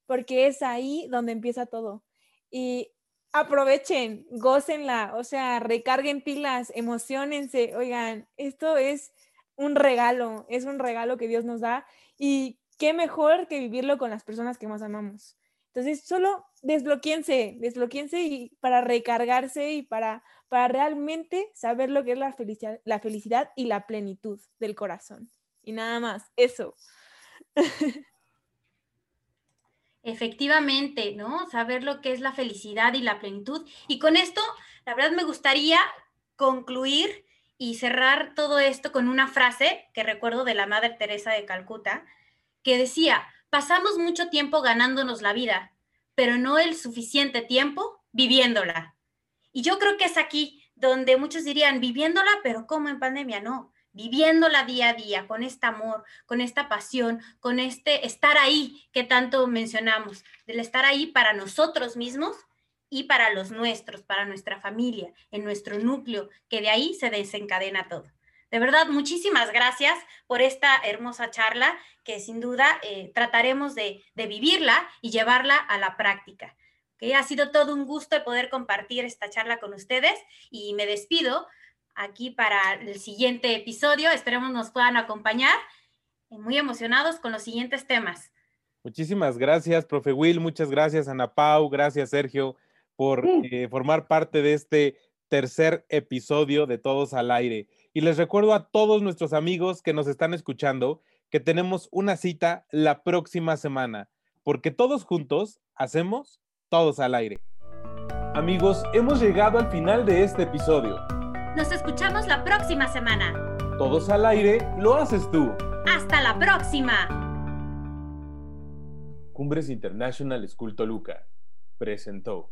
porque 0.07 0.47
es 0.47 0.62
ahí 0.62 1.07
donde 1.11 1.33
empieza 1.33 1.66
todo. 1.66 2.05
Y 2.51 2.93
aprovechen, 3.33 4.26
gócenla, 4.31 5.14
o 5.16 5.24
sea, 5.24 5.61
recarguen 5.61 6.22
pilas, 6.22 6.72
emocionense. 6.74 7.76
Oigan, 7.76 8.28
esto 8.37 8.76
es 8.76 9.12
un 9.57 9.76
regalo, 9.76 10.47
es 10.49 10.64
un 10.64 10.78
regalo 10.78 11.16
que 11.16 11.28
Dios 11.28 11.45
nos 11.45 11.61
da 11.61 11.87
y 12.18 12.59
qué 12.78 12.93
mejor 12.93 13.47
que 13.47 13.61
vivirlo 13.61 13.99
con 13.99 14.11
las 14.11 14.24
personas 14.24 14.59
que 14.59 14.68
más 14.68 14.83
amamos. 14.83 15.37
Entonces, 15.72 16.05
solo 16.05 16.47
desbloqueense, 16.62 17.57
desbloqueense 17.61 18.22
y 18.22 18.57
para 18.61 18.81
recargarse 18.81 19.72
y 19.72 19.83
para, 19.83 20.24
para 20.49 20.66
realmente 20.68 21.49
saber 21.55 21.91
lo 21.91 22.05
que 22.05 22.12
es 22.12 22.18
la 22.18 22.33
felicidad, 22.33 22.81
la 22.85 22.99
felicidad 22.99 23.51
y 23.55 23.66
la 23.66 23.87
plenitud 23.87 24.41
del 24.59 24.74
corazón. 24.74 25.31
Y 25.62 25.72
nada 25.72 26.01
más, 26.01 26.24
eso. 26.37 26.74
Efectivamente, 30.03 31.14
¿no? 31.14 31.48
Saber 31.51 31.84
lo 31.84 32.01
que 32.01 32.12
es 32.12 32.20
la 32.20 32.32
felicidad 32.32 32.94
y 32.94 33.03
la 33.03 33.20
plenitud. 33.20 33.68
Y 33.86 33.98
con 33.98 34.16
esto, 34.16 34.40
la 34.86 34.94
verdad 34.94 35.12
me 35.12 35.24
gustaría 35.24 35.78
concluir 36.36 37.26
y 37.59 37.74
cerrar 37.74 38.34
todo 38.34 38.59
esto 38.59 38.92
con 38.92 39.09
una 39.09 39.28
frase 39.28 39.88
que 39.92 40.03
recuerdo 40.03 40.44
de 40.44 40.55
la 40.55 40.66
Madre 40.66 40.96
Teresa 40.98 41.32
de 41.32 41.44
Calcuta, 41.44 42.07
que 42.62 42.78
decía, 42.78 43.22
pasamos 43.51 43.98
mucho 43.98 44.30
tiempo 44.30 44.62
ganándonos 44.62 45.20
la 45.20 45.34
vida, 45.34 45.72
pero 46.14 46.38
no 46.38 46.59
el 46.59 46.74
suficiente 46.74 47.42
tiempo 47.42 48.03
viviéndola. 48.12 48.94
Y 49.53 49.61
yo 49.61 49.78
creo 49.78 49.98
que 49.98 50.05
es 50.05 50.16
aquí 50.16 50.64
donde 50.74 51.18
muchos 51.18 51.44
dirían, 51.44 51.80
viviéndola, 51.80 52.30
pero 52.42 52.66
¿cómo 52.66 52.88
en 52.88 52.98
pandemia? 52.98 53.40
No, 53.40 53.72
viviéndola 53.93 54.64
día 54.64 54.91
a 54.91 54.95
día, 54.95 55.26
con 55.26 55.43
este 55.43 55.66
amor, 55.66 56.05
con 56.26 56.41
esta 56.41 56.68
pasión, 56.68 57.20
con 57.41 57.59
este 57.59 58.07
estar 58.07 58.38
ahí 58.38 58.88
que 58.93 59.05
tanto 59.05 59.47
mencionamos, 59.47 60.24
del 60.47 60.61
estar 60.61 60.84
ahí 60.84 61.07
para 61.07 61.32
nosotros 61.32 61.97
mismos 61.97 62.36
y 62.88 63.05
para 63.05 63.30
los 63.30 63.51
nuestros, 63.51 64.03
para 64.03 64.24
nuestra 64.24 64.61
familia, 64.61 65.12
en 65.30 65.45
nuestro 65.45 65.78
núcleo, 65.78 66.28
que 66.49 66.61
de 66.61 66.70
ahí 66.70 66.95
se 66.95 67.11
desencadena 67.11 67.88
todo. 67.88 68.11
De 68.51 68.59
verdad, 68.59 68.88
muchísimas 68.88 69.53
gracias 69.53 69.97
por 70.26 70.43
esta 70.43 70.76
hermosa 70.84 71.30
charla 71.30 71.78
que 72.03 72.18
sin 72.18 72.41
duda 72.41 72.80
eh, 72.82 73.12
trataremos 73.14 73.76
de, 73.76 74.03
vivirla 74.14 74.88
y 75.01 75.11
llevarla 75.11 75.57
a 75.57 75.78
la 75.78 75.97
práctica. 75.97 76.57
que 76.99 77.14
Ha 77.14 77.22
sido 77.22 77.53
todo 77.53 77.72
un 77.72 77.86
gusto 77.86 78.22
poder 78.24 78.51
compartir 78.51 79.05
esta 79.05 79.30
charla 79.30 79.61
con 79.61 79.72
ustedes 79.72 80.18
y 80.51 80.74
me 80.74 80.86
despido 80.86 81.47
aquí 82.01 82.30
para 82.30 82.74
el 82.74 82.98
siguiente 82.98 83.55
episodio. 83.55 84.11
Esperemos 84.11 84.51
nos 84.53 84.70
puedan 84.70 84.96
acompañar 84.96 85.55
eh, 86.30 86.38
muy 86.38 86.57
emocionados 86.57 87.16
con 87.16 87.32
los 87.32 87.42
siguientes 87.42 87.86
temas. 87.86 88.32
Muchísimas 88.82 89.36
gracias, 89.36 89.84
profe 89.84 90.12
Will. 90.12 90.40
Muchas 90.40 90.70
gracias, 90.70 91.07
Ana 91.09 91.34
Pau. 91.34 91.68
Gracias, 91.68 92.11
Sergio, 92.11 92.57
por 92.96 93.26
eh, 93.26 93.68
formar 93.68 94.09
parte 94.09 94.40
de 94.42 94.55
este 94.55 94.96
tercer 95.28 95.84
episodio 95.88 96.66
de 96.66 96.78
Todos 96.78 97.12
al 97.12 97.30
Aire. 97.30 97.68
Y 97.92 98.01
les 98.01 98.16
recuerdo 98.16 98.55
a 98.55 98.68
todos 98.68 99.03
nuestros 99.03 99.32
amigos 99.32 99.82
que 99.82 99.92
nos 99.92 100.07
están 100.07 100.34
escuchando 100.34 101.03
que 101.28 101.40
tenemos 101.40 101.88
una 101.92 102.16
cita 102.16 102.66
la 102.70 103.03
próxima 103.03 103.57
semana, 103.57 104.09
porque 104.42 104.70
todos 104.70 105.05
juntos 105.05 105.61
hacemos 105.74 106.40
Todos 106.68 106.98
al 107.01 107.14
Aire. 107.14 107.38
Amigos, 108.34 108.82
hemos 108.94 109.20
llegado 109.20 109.59
al 109.59 109.70
final 109.70 110.07
de 110.07 110.22
este 110.24 110.44
episodio. 110.44 111.20
Nos 111.61 111.72
escuchamos 111.72 112.26
la 112.26 112.42
próxima 112.42 112.88
semana. 112.88 113.34
Todos 113.76 114.08
al 114.08 114.24
aire, 114.24 114.66
lo 114.78 114.94
haces 114.94 115.30
tú. 115.30 115.52
Hasta 115.86 116.22
la 116.22 116.38
próxima. 116.38 117.06
Cumbres 119.34 119.68
International 119.68 120.48
School 120.48 120.74
Toluca 120.74 121.26
presentó. 121.76 122.50